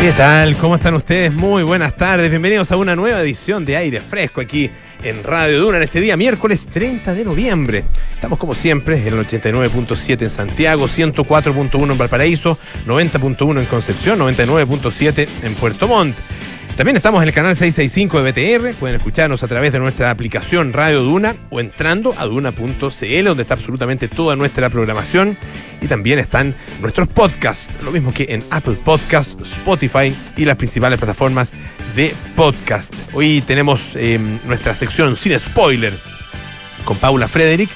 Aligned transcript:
¿Qué 0.00 0.12
tal? 0.12 0.56
¿Cómo 0.58 0.76
están 0.76 0.94
ustedes? 0.94 1.32
Muy 1.34 1.64
buenas 1.64 1.96
tardes. 1.96 2.30
Bienvenidos 2.30 2.70
a 2.70 2.76
una 2.76 2.94
nueva 2.94 3.20
edición 3.20 3.64
de 3.64 3.76
Aire 3.76 4.00
Fresco 4.00 4.40
aquí 4.40 4.70
en 5.02 5.24
Radio 5.24 5.60
Duna 5.60 5.78
en 5.78 5.82
este 5.82 6.00
día, 6.00 6.16
miércoles 6.16 6.68
30 6.72 7.14
de 7.14 7.24
noviembre. 7.24 7.82
Estamos 8.14 8.38
como 8.38 8.54
siempre 8.54 8.96
en 8.98 9.08
el 9.08 9.26
89.7 9.26 10.22
en 10.22 10.30
Santiago, 10.30 10.86
104.1 10.86 11.90
en 11.90 11.98
Valparaíso, 11.98 12.56
90.1 12.86 13.58
en 13.58 13.66
Concepción, 13.66 14.20
99.7 14.20 15.28
en 15.42 15.54
Puerto 15.54 15.88
Montt. 15.88 16.16
También 16.78 16.96
estamos 16.96 17.20
en 17.20 17.28
el 17.28 17.34
canal 17.34 17.56
665 17.56 18.22
de 18.22 18.30
BTR. 18.30 18.74
Pueden 18.78 18.94
escucharnos 18.94 19.42
a 19.42 19.48
través 19.48 19.72
de 19.72 19.80
nuestra 19.80 20.12
aplicación 20.12 20.72
Radio 20.72 21.02
Duna 21.02 21.34
o 21.50 21.58
entrando 21.58 22.14
a 22.16 22.24
duna.cl, 22.24 23.24
donde 23.24 23.42
está 23.42 23.54
absolutamente 23.54 24.06
toda 24.06 24.36
nuestra 24.36 24.70
programación. 24.70 25.36
Y 25.80 25.88
también 25.88 26.20
están 26.20 26.54
nuestros 26.80 27.08
podcasts, 27.08 27.82
lo 27.82 27.90
mismo 27.90 28.14
que 28.14 28.26
en 28.28 28.44
Apple 28.50 28.76
Podcasts, 28.84 29.34
Spotify 29.42 30.14
y 30.36 30.44
las 30.44 30.56
principales 30.56 31.00
plataformas 31.00 31.52
de 31.96 32.14
podcast. 32.36 32.94
Hoy 33.12 33.42
tenemos 33.44 33.80
eh, 33.96 34.20
nuestra 34.46 34.72
sección 34.72 35.16
sin 35.16 35.36
spoiler 35.36 35.92
con 36.84 36.96
Paula 36.98 37.26
Frederick, 37.26 37.70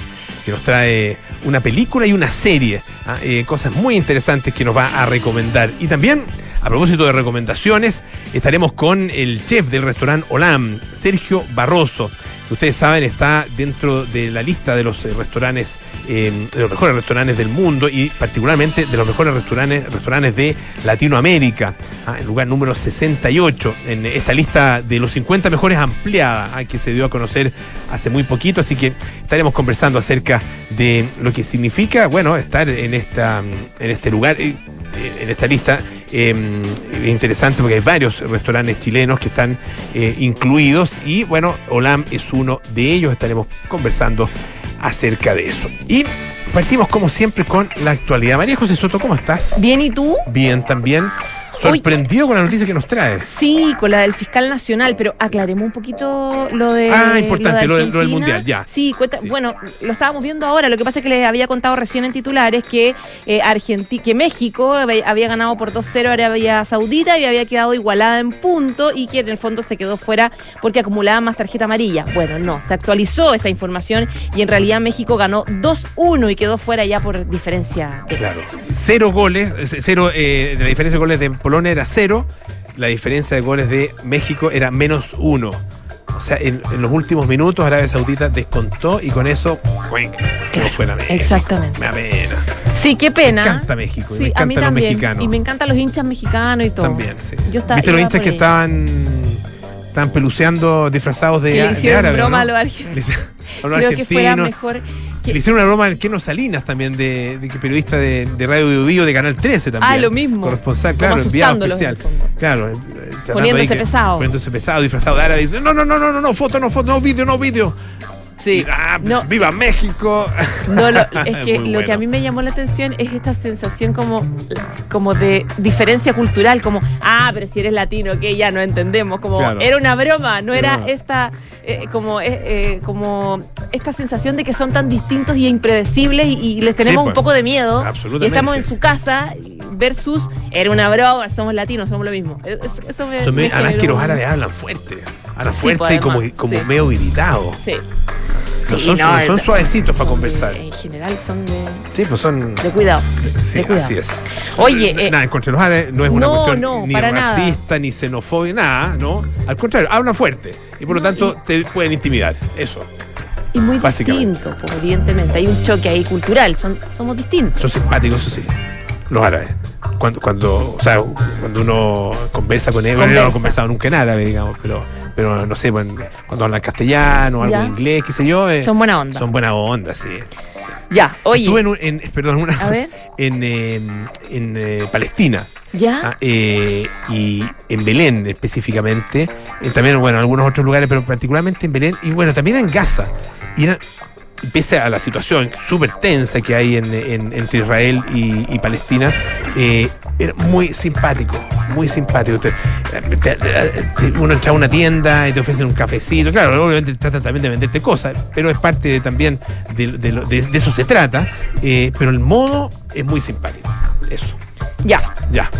que 0.45 0.53
nos 0.53 0.63
trae 0.63 1.17
una 1.43 1.59
película 1.59 2.07
y 2.07 2.13
una 2.13 2.31
serie, 2.31 2.81
¿ah? 3.09 3.19
eh, 3.21 3.43
cosas 3.49 3.75
muy 3.75 3.97
interesantes 3.97 4.55
que 4.55 4.65
nos 4.65 4.77
va 4.77 5.03
a 5.03 5.07
recomendar. 5.07 5.71
Y 5.81 5.89
también 5.89 6.23
a 6.63 6.69
propósito 6.69 7.05
de 7.05 7.13
recomendaciones, 7.13 8.03
estaremos 8.33 8.73
con 8.73 9.11
el 9.11 9.45
chef 9.45 9.69
del 9.69 9.83
restaurante 9.83 10.27
Olam, 10.31 10.79
Sergio 10.95 11.43
Barroso. 11.55 12.11
Ustedes 12.51 12.77
saben, 12.77 13.03
está 13.03 13.47
dentro 13.57 14.05
de 14.05 14.31
la 14.31 14.43
lista 14.43 14.77
de 14.77 14.85
los 14.85 15.05
eh, 15.05 15.15
restaurantes, 15.17 15.79
eh, 16.09 16.31
de 16.55 16.61
los 16.61 16.71
mejores 16.71 16.95
restaurantes 16.95 17.39
del 17.39 17.49
mundo 17.49 17.89
y 17.89 18.11
particularmente 18.11 18.85
de 18.85 18.97
los 18.97 19.07
mejores 19.07 19.35
restaurantes, 19.35 19.91
restaurantes 19.91 20.37
de 20.37 20.55
Latinoamérica. 20.85 21.75
Ah, 22.07 22.19
el 22.21 22.27
lugar 22.27 22.47
número 22.47 22.75
68 22.75 23.75
en 23.89 24.07
esta 24.07 24.35
lista 24.35 24.83
de 24.83 24.99
los 24.99 25.13
50 25.13 25.49
mejores 25.51 25.79
ampliada 25.79 26.51
ah, 26.55 26.65
que 26.65 26.77
se 26.79 26.93
dio 26.93 27.07
a 27.07 27.11
conocer 27.11 27.53
hace 27.91 28.11
muy 28.11 28.23
poquito. 28.23 28.61
Así 28.61 28.77
que 28.77 28.93
estaremos 29.23 29.55
conversando 29.55 29.99
acerca 29.99 30.43
de 30.71 31.07
lo 31.23 31.33
que 31.33 31.43
significa, 31.43 32.07
bueno, 32.07 32.37
estar 32.37 32.69
en, 32.69 32.93
esta, 32.93 33.43
en 33.79 33.91
este 33.91 34.11
lugar, 34.11 34.37
eh, 34.39 34.55
en 35.21 35.31
esta 35.31 35.47
lista 35.47 35.81
eh, 36.13 36.35
interesante 37.07 37.63
porque 37.63 37.77
hay 37.77 37.81
varios 37.81 38.21
restaurantes 38.21 38.79
chilenos 38.81 39.19
que 39.19 39.29
están 39.29 39.57
eh, 39.95 40.15
incluidos 40.19 40.99
y 41.07 41.25
bueno, 41.25 41.55
Olam 41.69 42.05
es 42.11 42.33
uno 42.33 42.61
de 42.75 42.93
ellos, 42.93 43.13
estaremos 43.13 43.47
conversando 43.69 44.29
acerca 44.81 45.35
de 45.35 45.49
eso. 45.49 45.71
Y 45.89 46.05
partimos 46.53 46.89
como 46.89 47.09
siempre 47.09 47.45
con 47.45 47.69
la 47.83 47.93
actualidad. 47.93 48.37
María 48.37 48.57
José 48.57 48.77
Soto, 48.77 49.01
¿cómo 49.01 49.15
estás? 49.15 49.55
Bien, 49.59 49.81
¿y 49.81 49.91
tú? 49.91 50.17
Bien, 50.27 50.65
también. 50.65 51.11
Sorprendido 51.63 52.27
con 52.27 52.37
la 52.37 52.43
noticia 52.43 52.67
que 52.67 52.75
nos 52.75 52.87
traes. 52.87 53.29
Sí, 53.29 53.75
con 53.79 53.91
la 53.91 54.01
del 54.01 54.15
fiscal 54.15 54.49
nacional, 54.49 54.97
pero 54.97 55.15
aclaremos 55.19 55.65
un 55.65 55.73
poquito 55.73 56.49
lo 56.53 56.73
de. 56.73 56.91
Ah, 56.91 57.19
importante, 57.19 57.67
lo, 57.67 57.77
de 57.77 57.83
del- 57.85 57.93
lo 57.93 57.99
del 58.01 58.09
Argentina. 58.09 58.27
mundial, 58.27 58.45
ya. 58.45 58.65
Sí, 58.69 58.93
cuenta, 58.97 59.19
Sí. 59.19 59.29
bueno, 59.29 59.55
lo 59.81 59.93
estábamos 59.93 60.23
viendo 60.23 60.47
ahora. 60.47 60.69
Lo 60.69 60.77
que 60.77 60.85
pasa 60.85 60.99
es 60.99 61.03
que 61.03 61.09
les 61.09 61.27
había 61.27 61.47
contado 61.47 61.77
recién 61.77 62.05
en 62.05 62.13
titulares 62.13 62.65
que 62.65 62.95
eh, 63.27 63.41
Argenti- 63.43 64.01
que 64.03 64.15
México 64.15 64.75
había, 64.75 65.29
ganado 65.29 65.57
por 65.57 65.73
2-0 65.73 66.09
a 66.09 66.13
Arabia 66.15 66.65
Saudita 66.65 67.19
y 67.19 67.25
había 67.25 67.45
quedado 67.45 67.75
igualada 67.75 68.19
en 68.19 68.31
punto 68.31 68.91
y 68.95 69.07
que 69.07 69.21
en 69.21 69.29
el 69.29 69.39
fondo 69.39 69.63
se 69.63 69.77
quedó 69.77 69.97
fuera 69.97 70.33
porque 70.61 70.81
acumulaba 70.81 71.21
más 71.21 71.37
tarjeta 71.37 71.65
amarilla. 71.67 72.05
Bueno, 72.15 72.39
no, 72.39 72.61
se 72.61 72.75
actualizó 72.75 73.35
esta 73.35 73.49
información 73.49 74.09
y 74.35 74.43
en 74.43 74.49
realidad 74.49 74.81
México 74.81 75.17
ganó 75.17 75.45
2-1 75.45 76.31
y 76.31 76.37
quedó 76.37 76.59
fuera 76.59 76.85
ya 76.85 77.01
por 77.01 77.29
diferencia 77.29 78.05
de 78.09 78.17
Claro. 78.17 78.37
goles. 78.37 78.53
Cero 78.85 79.13
goles, 79.13 79.53
eh, 79.73 79.81
cero, 79.81 80.11
eh, 80.15 80.57
la 80.59 80.67
diferencia 80.67 80.97
de 80.97 80.99
goles 80.99 81.21
de 81.21 81.31
Polonia 81.53 81.73
era 81.73 81.85
cero, 81.85 82.25
la 82.79 82.87
diferencia 82.87 83.35
de 83.37 83.43
goles 83.43 83.69
de 83.69 83.95
México 84.05 84.51
era 84.51 84.71
menos 84.71 85.11
uno. 85.19 85.51
O 86.17 86.21
sea, 86.23 86.39
en, 86.41 86.63
en 86.73 86.81
los 86.81 86.91
últimos 86.91 87.27
minutos 87.27 87.63
Arabia 87.67 87.87
Saudita 87.87 88.31
descontó 88.31 89.01
y 89.03 89.11
con 89.11 89.27
eso 89.27 89.59
¡cuenc! 89.91 90.15
quedó 90.51 90.67
fuera 90.71 90.95
México. 90.97 91.13
Exactamente. 91.13 91.79
Me 91.79 91.93
pena. 91.93 92.37
Sí, 92.73 92.97
qué 92.97 93.11
pena. 93.11 93.45
Me 93.45 93.51
encanta 93.51 93.77
México 93.77 94.17
y 94.17 94.19
me 94.21 94.25
a 94.35 94.47
mí 94.47 94.55
encantan 94.55 94.55
los 94.55 94.65
también. 94.65 94.89
mexicanos. 94.93 95.25
Y 95.25 95.29
me 95.29 95.37
encantan 95.37 95.69
los 95.69 95.77
hinchas 95.77 96.05
mexicanos 96.07 96.67
y 96.67 96.71
todo. 96.71 96.87
También, 96.87 97.17
sí. 97.19 97.37
Yo 97.51 97.61
estaba- 97.61 97.77
¿Viste 97.77 97.93
los 97.93 98.01
hinchas 98.01 98.23
que 98.23 98.29
estaban, 98.31 98.87
estaban 99.89 100.09
peluceando 100.11 100.89
disfrazados 100.89 101.43
de, 101.43 101.51
le 101.53 101.63
de 101.67 101.73
hicieron 101.73 101.99
árabe, 101.99 102.17
broma 102.17 102.39
¿no? 102.39 102.41
a 102.41 102.45
los 102.47 102.57
argentinos. 102.57 103.21
Creo 103.61 103.91
que 103.91 104.05
fuera 104.07 104.37
mejor. 104.37 104.81
Le 105.25 105.39
hicieron 105.39 105.61
una 105.61 105.69
broma 105.69 105.87
al 105.87 105.99
Keno 105.99 106.19
Salinas 106.19 106.65
también, 106.65 106.97
de, 106.97 107.39
periodista 107.61 107.97
de, 107.97 108.27
de 108.37 108.47
Radio 108.47 108.85
Bio 108.85 109.05
de 109.05 109.15
Canal 109.15 109.37
13 109.37 109.71
también. 109.71 109.93
Ah, 109.93 109.97
lo 109.97 110.11
mismo. 110.11 110.43
Corresponsal, 110.43 110.97
claro, 110.97 111.23
enviado 111.23 111.65
especial. 111.65 111.97
en. 111.97 112.37
Claro. 112.39 112.69
eh, 112.71 112.75
tratando 113.11 113.33
Poniéndose 113.35 113.73
ahí 113.73 113.79
pesado. 113.79 114.17
Poniéndose 114.17 114.51
pesado, 114.51 114.83
disfrazado 114.83 115.17
de 115.17 115.23
árabe. 115.23 115.41
dice, 115.43 115.61
no, 115.61 115.73
no, 115.73 115.85
no, 115.85 115.99
no, 115.99 116.13
no, 116.13 116.21
no, 116.21 116.35
foto, 116.35 116.59
no, 116.59 116.71
foto, 116.71 116.89
no, 116.89 117.01
vídeo, 117.01 117.25
no, 117.25 117.39
vídeo. 117.39 117.75
Sí. 118.37 118.65
Ah, 118.71 118.99
pues, 119.01 119.09
No, 119.09 119.23
viva 119.25 119.53
México. 119.53 120.27
no, 120.69 120.91
lo- 120.91 121.01
es 121.25 121.37
que 121.45 121.59
lo 121.59 121.85
que 121.85 121.93
a 121.93 121.99
mí 121.99 122.07
me 122.07 122.21
llamó 122.23 122.43
la 122.43 122.51
atención 122.51 122.95
es 122.99 123.13
esta 123.13 123.35
sensación 123.35 123.93
como, 123.93 124.27
como 124.89 125.15
de 125.15 125.47
diferencia 125.59 126.13
cultural, 126.15 126.61
como, 126.63 126.81
ah, 127.03 127.31
pero 127.35 127.47
si 127.47 127.61
eres 127.61 127.73
latino, 127.73 128.19
que 128.19 128.37
ya 128.37 128.51
no 128.51 128.61
entendemos, 128.61 129.21
como 129.21 129.39
Claro. 129.39 129.61
era 129.61 129.77
una 129.77 129.95
broma, 129.95 130.41
no 130.43 130.55
era 130.55 130.83
esta, 130.87 131.31
eh, 131.65 131.85
como, 131.93 132.21
eh, 132.21 132.27
eh, 132.45 132.81
como 132.85 133.41
esta 133.71 133.93
sensación 133.93 134.37
de 134.37 134.45
que 134.45 134.55
son 134.55 134.73
tan 134.73 134.89
distintos 134.89 135.37
y 135.37 135.47
impredecibles 135.47 136.27
y, 136.27 136.33
y 136.59 136.61
les 136.61 136.75
tenemos 136.75 137.03
Sí, 137.05 137.09
un 137.09 137.13
pues. 137.13 137.15
poco 137.15 137.33
de 137.33 137.43
miedo. 137.43 137.81
Absolutamente. 137.85 138.25
Y 138.25 138.29
estamos 138.29 138.57
en 138.57 138.63
su 138.63 138.79
casa 138.79 139.35
versus, 139.73 140.29
era 140.51 140.71
una 140.71 140.89
broma, 140.89 141.29
somos 141.29 141.55
latinos, 141.55 141.89
somos 141.89 142.05
lo 142.05 142.13
mismo. 142.13 142.39
Es- 142.45 142.59
Eso 142.89 143.07
me, 143.07 143.25
Son 143.25 143.35
me 143.35 143.43
me- 143.49 143.53
además 143.53 143.75
que 143.75 143.87
los 143.87 143.99
árabes 143.99 144.27
hablan 144.27 144.51
fuerte. 144.51 144.99
Fuerte 145.51 145.95
y 145.95 145.99
como, 145.99 146.21
como 146.37 146.55
sí. 146.55 146.61
medio 146.67 146.89
gritado. 146.89 147.53
Sí. 147.65 147.75
No, 148.71 148.79
son- 148.79 148.97
no, 148.97 149.27
son 149.27 149.41
suavecitos 149.41 149.97
para 149.97 150.09
conversar. 150.09 150.55
de- 150.55 150.67
en 150.67 150.73
general 150.73 151.19
son 151.19 151.45
de, 151.45 151.53
Sí, 151.91 152.05
pues 152.09 152.21
son. 152.21 152.55
de 152.55 152.71
cuidado. 152.71 153.03
Sí, 153.43 153.59
de 153.59 153.65
cuidado. 153.65 153.85
así 153.85 153.95
es. 153.99 154.09
Oye, 154.57 154.91
eh, 154.97 155.11
nada, 155.11 155.25
en 155.25 155.29
contra 155.31 155.53
los 155.53 155.61
árabes 155.61 155.93
no 155.93 156.05
es 156.05 156.11
una 156.11 156.27
no, 156.27 156.45
cuestión 156.45 156.89
ni 156.89 156.95
nada. 156.95 157.11
racista, 157.37 157.79
ni 157.79 157.91
xenofobia, 157.91 158.55
nada, 158.55 158.97
¿no? 158.99 159.25
Al 159.47 159.57
contrario, 159.57 159.89
hablan 159.91 160.15
fuerte 160.15 160.53
y 160.79 160.87
por 160.87 160.97
lo 160.97 161.03
tanto 161.03 161.35
te 161.45 161.65
pueden 161.65 161.93
intimidar. 161.93 162.35
Eso. 162.57 162.85
Y 163.53 163.61
muy 163.61 163.79
distinto, 163.79 164.57
pues, 164.59 164.73
evidentemente. 164.81 165.37
Hay 165.39 165.47
un 165.49 165.63
choque 165.63 165.89
ahí 165.91 166.05
cultural, 166.05 166.57
son, 166.57 166.79
somos 166.97 167.17
distintos. 167.17 167.61
Son 167.61 167.71
simpáticos, 167.71 168.23
eso 168.23 168.31
sí. 168.31 168.43
Los 169.11 169.27
árabes. 169.27 169.51
Cuando, 169.99 170.21
cuando, 170.21 170.77
o 170.79 170.83
sea, 170.83 170.99
cuando 171.41 171.61
uno 171.61 172.13
conversa 172.33 172.73
con 172.73 172.87
ellos, 172.87 172.99
yo 173.01 173.05
no 173.07 173.11
he 173.13 173.15
Conversa. 173.17 173.33
conversado 173.33 173.69
nunca 173.69 173.89
en 173.89 173.95
árabe, 173.95 174.25
digamos, 174.25 174.57
pero, 174.63 174.83
pero 175.15 175.47
no 175.47 175.55
sé, 175.57 175.71
cuando 175.71 176.45
hablan 176.45 176.61
castellano, 176.61 177.43
algo 177.43 177.63
inglés, 177.65 178.03
qué 178.05 178.13
sé 178.13 178.27
yo. 178.27 178.49
eh, 178.51 178.63
Son 178.63 178.79
buena 178.79 179.01
onda. 179.01 179.19
Son 179.19 179.31
buena 179.33 179.55
onda, 179.55 179.95
sí. 179.95 180.09
Ya, 180.91 181.17
oye, 181.23 181.45
Estuve 181.45 181.61
en, 181.61 181.67
un- 181.69 181.79
en- 181.81 182.03
perdón, 182.15 182.37
una 182.37 182.53
A 182.55 182.59
cosa, 182.59 182.71
ver. 182.71 182.91
en, 183.17 183.43
eh, 183.43 183.81
en 184.31 184.57
eh, 184.59 184.85
Palestina. 184.93 185.43
¿ya? 185.73 186.01
Ah, 186.05 186.17
eh, 186.21 186.87
y 187.09 187.43
en 187.71 187.85
Belén 187.85 188.27
específicamente, 188.27 189.23
eh, 189.63 189.71
también, 189.75 189.99
bueno, 190.01 190.19
en 190.19 190.23
algunos 190.23 190.47
otros 190.49 190.65
lugares, 190.67 190.89
pero 190.89 191.03
particularmente 191.03 191.65
en 191.65 191.73
Belén, 191.73 191.95
y 192.03 192.11
bueno, 192.11 192.35
también 192.35 192.59
en 192.59 192.67
Gaza. 192.67 193.07
Y 193.57 193.65
eran- 193.65 193.79
pese 194.53 194.79
a 194.81 194.91
la 194.91 194.99
situación 194.99 195.51
súper 195.69 195.93
tensa 195.93 196.41
que 196.43 196.55
hay 196.55 196.77
en, 196.77 196.85
en- 196.93 197.33
entre 197.33 197.61
Israel 197.61 198.03
y, 198.13 198.45
y 198.55 198.59
Palestina, 198.59 199.11
eh, 199.57 199.89
era 200.19 200.35
muy 200.35 200.73
simpático, 200.73 201.35
muy 201.75 201.89
simpático. 201.89 202.39
Uno 204.21 204.35
entra 204.35 204.51
a 204.51 204.55
una 204.55 204.69
tienda 204.69 205.29
y 205.29 205.33
te 205.33 205.41
ofrecen 205.41 205.67
un 205.67 205.73
cafecito, 205.73 206.31
claro, 206.33 206.65
obviamente 206.67 206.95
tratan 206.95 207.23
también 207.23 207.43
de 207.43 207.49
venderte 207.49 207.81
cosas, 207.81 208.15
pero 208.35 208.51
es 208.51 208.59
parte 208.59 208.89
de- 208.89 209.01
también 209.01 209.41
de 209.75 210.49
eso 210.53 210.71
se 210.71 210.85
trata, 210.85 211.27
eh, 211.63 211.93
pero 211.99 212.11
el 212.11 212.19
modo 212.21 212.71
es 212.95 213.05
muy 213.05 213.21
simpático, 213.21 213.71
eso. 214.11 214.27
Ya, 214.85 215.01
Ya. 215.31 215.51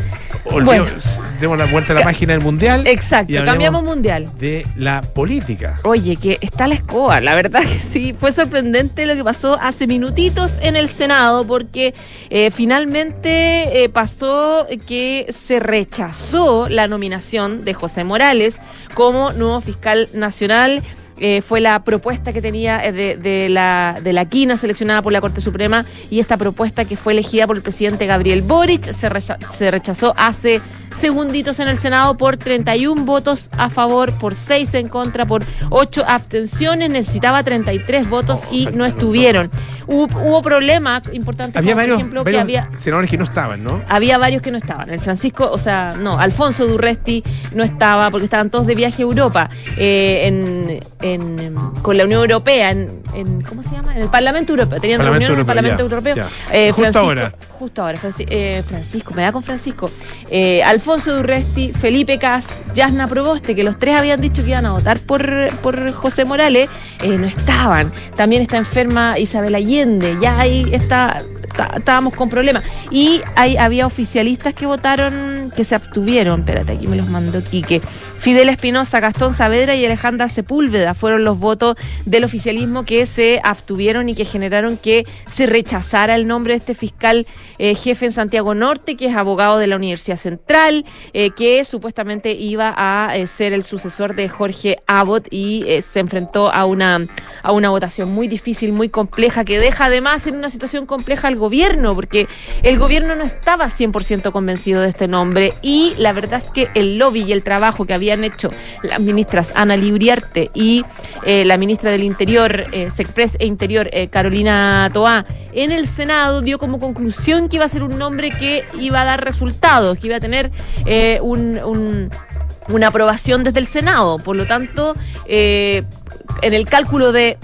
Olvidemos- 0.45 1.05
Bueno. 1.19 1.31
demos 1.41 1.57
la 1.59 1.65
vuelta 1.67 1.93
a 1.93 1.97
la 1.97 2.03
página 2.03 2.33
del 2.33 2.43
mundial. 2.43 2.85
exacto, 2.89 3.33
cambiamos 3.45 3.85
mundial. 3.85 4.29
De 4.41 4.67
la 4.77 5.01
política. 5.01 5.79
Oye, 5.85 6.17
que 6.17 6.39
está 6.41 6.67
la 6.67 6.75
escoba, 6.75 7.21
la 7.21 7.37
verdad 7.37 7.61
que 7.63 7.79
sí. 7.79 8.13
Fue 8.19 8.33
sorprendente 8.33 9.07
lo 9.07 9.15
que 9.15 9.23
pasó 9.23 9.57
hace 9.61 9.87
minutitos 9.87 10.59
en 10.61 10.75
el 10.75 10.89
Senado, 10.89 11.47
porque 11.47 11.95
eh, 12.29 12.51
finalmente 12.51 13.85
eh, 13.85 13.89
pasó 13.89 14.67
que 14.87 15.27
se 15.31 15.61
rechazó 15.61 16.69
la 16.69 16.89
nominación 16.89 17.65
de 17.65 17.75
José 17.75 18.03
Morales 18.03 18.59
como 18.95 19.33
nuevo 19.33 19.61
fiscal 19.61 20.09
nacional. 20.13 20.83
Eh, 21.19 21.43
fue 21.43 21.61
la 21.61 21.85
propuesta 21.85 22.33
que 22.33 22.41
tenía 22.41 22.85
eh, 22.85 22.93
de, 22.93 23.17
de 23.17 23.49
la, 23.49 23.99
de 24.03 24.13
la 24.13 24.25
quina 24.25 24.57
seleccionada 24.57 25.03
por 25.03 25.13
la 25.13 25.21
Corte 25.21 25.41
Suprema 25.41 25.85
y 26.11 26.21
esta 26.21 26.37
propuesta 26.37 26.85
que 26.85 26.97
fue 26.97 27.13
elegida 27.13 27.47
por 27.47 27.57
el 27.57 27.63
presidente 27.63 28.07
Gabriel 28.07 28.43
Boric 28.43 28.83
se, 28.83 29.09
se 29.53 29.71
rechazó 29.71 30.15
hace 30.17 30.61
segunditos 30.95 31.59
en 31.61 31.69
el 31.69 31.79
Senado 31.79 32.17
por 32.17 32.37
31 32.37 33.05
votos 33.05 33.49
a 33.57 33.71
favor, 33.71 34.13
por 34.19 34.35
6 34.35 34.75
en 34.75 34.89
contra, 34.89 35.27
por 35.27 35.45
8 35.71 36.05
abstenciones. 36.07 36.91
Necesitaba 36.91 37.43
33 37.43 38.09
votos 38.09 38.41
Oh, 38.43 38.49
y 38.51 38.67
no 38.67 38.85
estuvieron. 38.85 39.51
Hubo, 39.87 40.05
hubo 40.21 40.43
problemas 40.43 41.03
importantes, 41.13 41.57
Había 41.57 41.73
como, 41.73 41.81
varios, 41.81 41.97
por 41.97 42.01
ejemplo, 42.01 42.25
varios 42.25 42.39
que 42.39 42.43
había 42.43 42.69
senadores 42.79 43.11
que 43.11 43.19
no 43.19 43.25
estaban, 43.25 43.65
¿no? 43.65 43.83
había 43.89 44.19
varios 44.19 44.43
que 44.43 44.51
no 44.51 44.59
estaban. 44.59 44.91
El 44.91 45.01
Francisco, 45.01 45.51
o 45.51 45.59
sea, 45.59 45.91
no, 45.99 46.19
Alfonso 46.19 46.67
Durresti 46.67 47.23
no 47.55 47.65
estaba 47.65 48.11
porque 48.11 48.25
estaban 48.25 48.51
todos 48.51 48.67
de 48.67 48.75
viaje 48.75 49.03
a 49.03 49.05
Europa, 49.05 49.51
eh, 49.77 50.21
en, 50.25 50.81
en, 51.03 51.55
con 51.83 51.97
la 51.97 52.05
Unión 52.05 52.21
Europea, 52.21 52.71
en, 52.71 53.03
en- 53.15 53.43
¿cómo 53.43 53.63
se 53.63 53.71
llama? 53.71 53.95
En 53.97 54.03
el 54.03 54.09
Parlamento 54.09 54.53
Europeo. 54.53 54.81
Tenían 54.81 54.99
Parlamento 54.99 55.29
reunión 55.29 55.33
en 55.35 55.41
el 55.41 55.47
Parlamento 55.47 55.79
ya, 55.79 55.85
Europeo. 55.85 56.17
ya. 56.17 56.29
Eh, 56.53 56.73
Justo 56.73 56.99
ahora. 56.99 57.33
Justo 57.63 57.81
ahora, 57.83 57.97
Franci- 57.97 58.27
eh, 58.29 58.61
Francisco, 58.67 59.15
me 59.15 59.23
da 59.23 59.31
con 59.31 59.41
Francisco. 59.41 59.89
Eh, 60.29 60.65
Alfonso 60.65 61.15
Durresti, 61.15 61.71
Felipe 61.71 62.19
Cas, 62.19 62.61
Yasna 62.75 63.07
Proboste, 63.07 63.55
que 63.55 63.63
los 63.63 63.79
tres 63.79 63.97
habían 63.97 64.21
dicho 64.21 64.43
que 64.43 64.49
iban 64.51 64.67
a 64.67 64.73
votar 64.73 64.99
por, 64.99 65.47
por 65.59 65.93
José 65.93 66.25
Morales, 66.25 66.69
eh, 67.05 67.17
no 67.19 67.27
estaban. 67.29 67.93
También 68.17 68.43
está 68.43 68.57
enferma 68.57 69.17
Isabel 69.17 69.55
Allende, 69.55 70.17
ya 70.21 70.41
ahí 70.41 70.69
está, 70.73 71.23
está- 71.49 71.75
estábamos 71.77 72.15
con 72.15 72.29
problemas. 72.29 72.65
Y 72.91 73.21
hay, 73.37 73.57
había 73.57 73.87
oficialistas 73.87 74.55
que 74.55 74.67
votaron, 74.67 75.32
que 75.55 75.65
se 75.65 75.75
abstuvieron, 75.75 76.41
espérate, 76.41 76.73
aquí 76.73 76.87
me 76.87 76.97
los 76.97 77.09
mandó 77.09 77.43
Quique. 77.43 77.83
Fidel 78.19 78.49
Espinosa, 78.51 79.01
Gastón 79.01 79.35
Saavedra 79.35 79.75
y 79.75 79.85
Alejandra 79.85 80.29
Sepúlveda 80.29 80.95
fueron 80.95 81.25
los 81.25 81.39
votos 81.39 81.77
del 82.05 82.23
oficialismo 82.23 82.85
que 82.85 83.05
se 83.07 83.41
abstuvieron 83.43 84.09
y 84.09 84.15
que 84.15 84.25
generaron 84.25 84.77
que 84.77 85.07
se 85.27 85.47
rechazara 85.47 86.15
el 86.15 86.27
nombre 86.27 86.53
de 86.53 86.59
este 86.59 86.75
fiscal 86.75 87.27
eh, 87.59 87.75
jefe 87.75 88.07
en 88.07 88.13
Santiago 88.13 88.55
Norte, 88.55 88.97
que 88.97 89.07
es 89.07 89.17
abogado 89.17 89.59
de 89.59 89.67
la 89.67 89.77
Universidad 89.77 90.17
Central, 90.17 90.85
eh, 91.13 91.31
que 91.31 91.65
supuestamente 91.65 92.33
iba 92.33 92.73
a 92.77 93.17
eh, 93.17 93.27
ser 93.27 93.53
el 93.53 93.65
sucesor 93.65 94.15
de 94.15 94.29
Jorge 94.29 94.79
Abbott 94.87 95.27
y 95.31 95.65
se 95.83 96.01
enfrentó 96.01 96.53
a 96.53 96.65
una, 96.65 97.07
a 97.43 97.53
una 97.53 97.71
votación 97.71 98.13
muy 98.13 98.29
difícil, 98.29 98.73
muy 98.73 98.89
compleja, 98.89 99.45
que 99.45 99.59
deja 99.59 99.87
además 99.87 100.27
en 100.27 100.37
una 100.37 100.49
situación 100.49 100.87
compleja 100.87 101.27
al 101.27 101.37
gobierno, 101.37 101.95
porque 101.95 102.29
el 102.63 102.79
gobierno 102.79 103.17
no 103.17 103.25
estaba 103.25 103.67
100% 103.67 104.31
convencido 104.31 104.81
de 104.81 104.89
este 104.89 105.09
nombre 105.09 105.42
y 105.63 105.95
la 105.99 106.13
verdad 106.13 106.43
es 106.45 106.51
que 106.51 106.69
el 106.75 106.99
lobby 106.99 107.23
y 107.23 107.33
el 107.33 107.43
trabajo 107.43 107.85
que 107.87 107.95
habían 107.95 108.23
hecho 108.25 108.51
las 108.83 109.01
ministras 109.01 109.53
Ana 109.57 109.77
Libriarte 109.77 110.51
y 110.55 110.85
eh, 111.25 111.45
la 111.45 111.57
ministra 111.57 111.91
del 111.91 112.03
Interior, 112.03 112.65
eh, 112.73 112.91
Sexpress 112.91 113.37
e 113.39 113.47
Interior, 113.47 113.89
eh, 113.93 114.09
Carolina 114.09 114.91
Toá, 114.93 115.25
en 115.53 115.73
el 115.73 115.87
Senado 115.87 116.41
dio 116.43 116.59
como 116.59 116.79
conclusión 116.79 117.49
que 117.49 117.57
iba 117.57 117.65
a 117.65 117.69
ser 117.69 117.83
un 117.83 117.99
nombre 117.99 118.31
que 118.31 118.65
iba 118.81 119.03
a 119.03 119.05
dar 119.05 119.25
resultados, 119.25 119.99
que 119.99 120.07
iba 120.09 120.17
a 120.17 120.21
tener 120.21 120.51
eh, 120.87 121.19
un- 121.23 121.59
un- 121.65 122.11
una 122.69 122.87
aprobación 122.89 123.43
desde 123.45 123.59
el 123.59 123.67
Senado. 123.67 124.19
Por 124.19 124.37
lo 124.37 124.47
tanto, 124.47 124.95
en 125.27 125.85
el 126.55 126.65
cálculo 126.67 127.13
de 127.13 127.37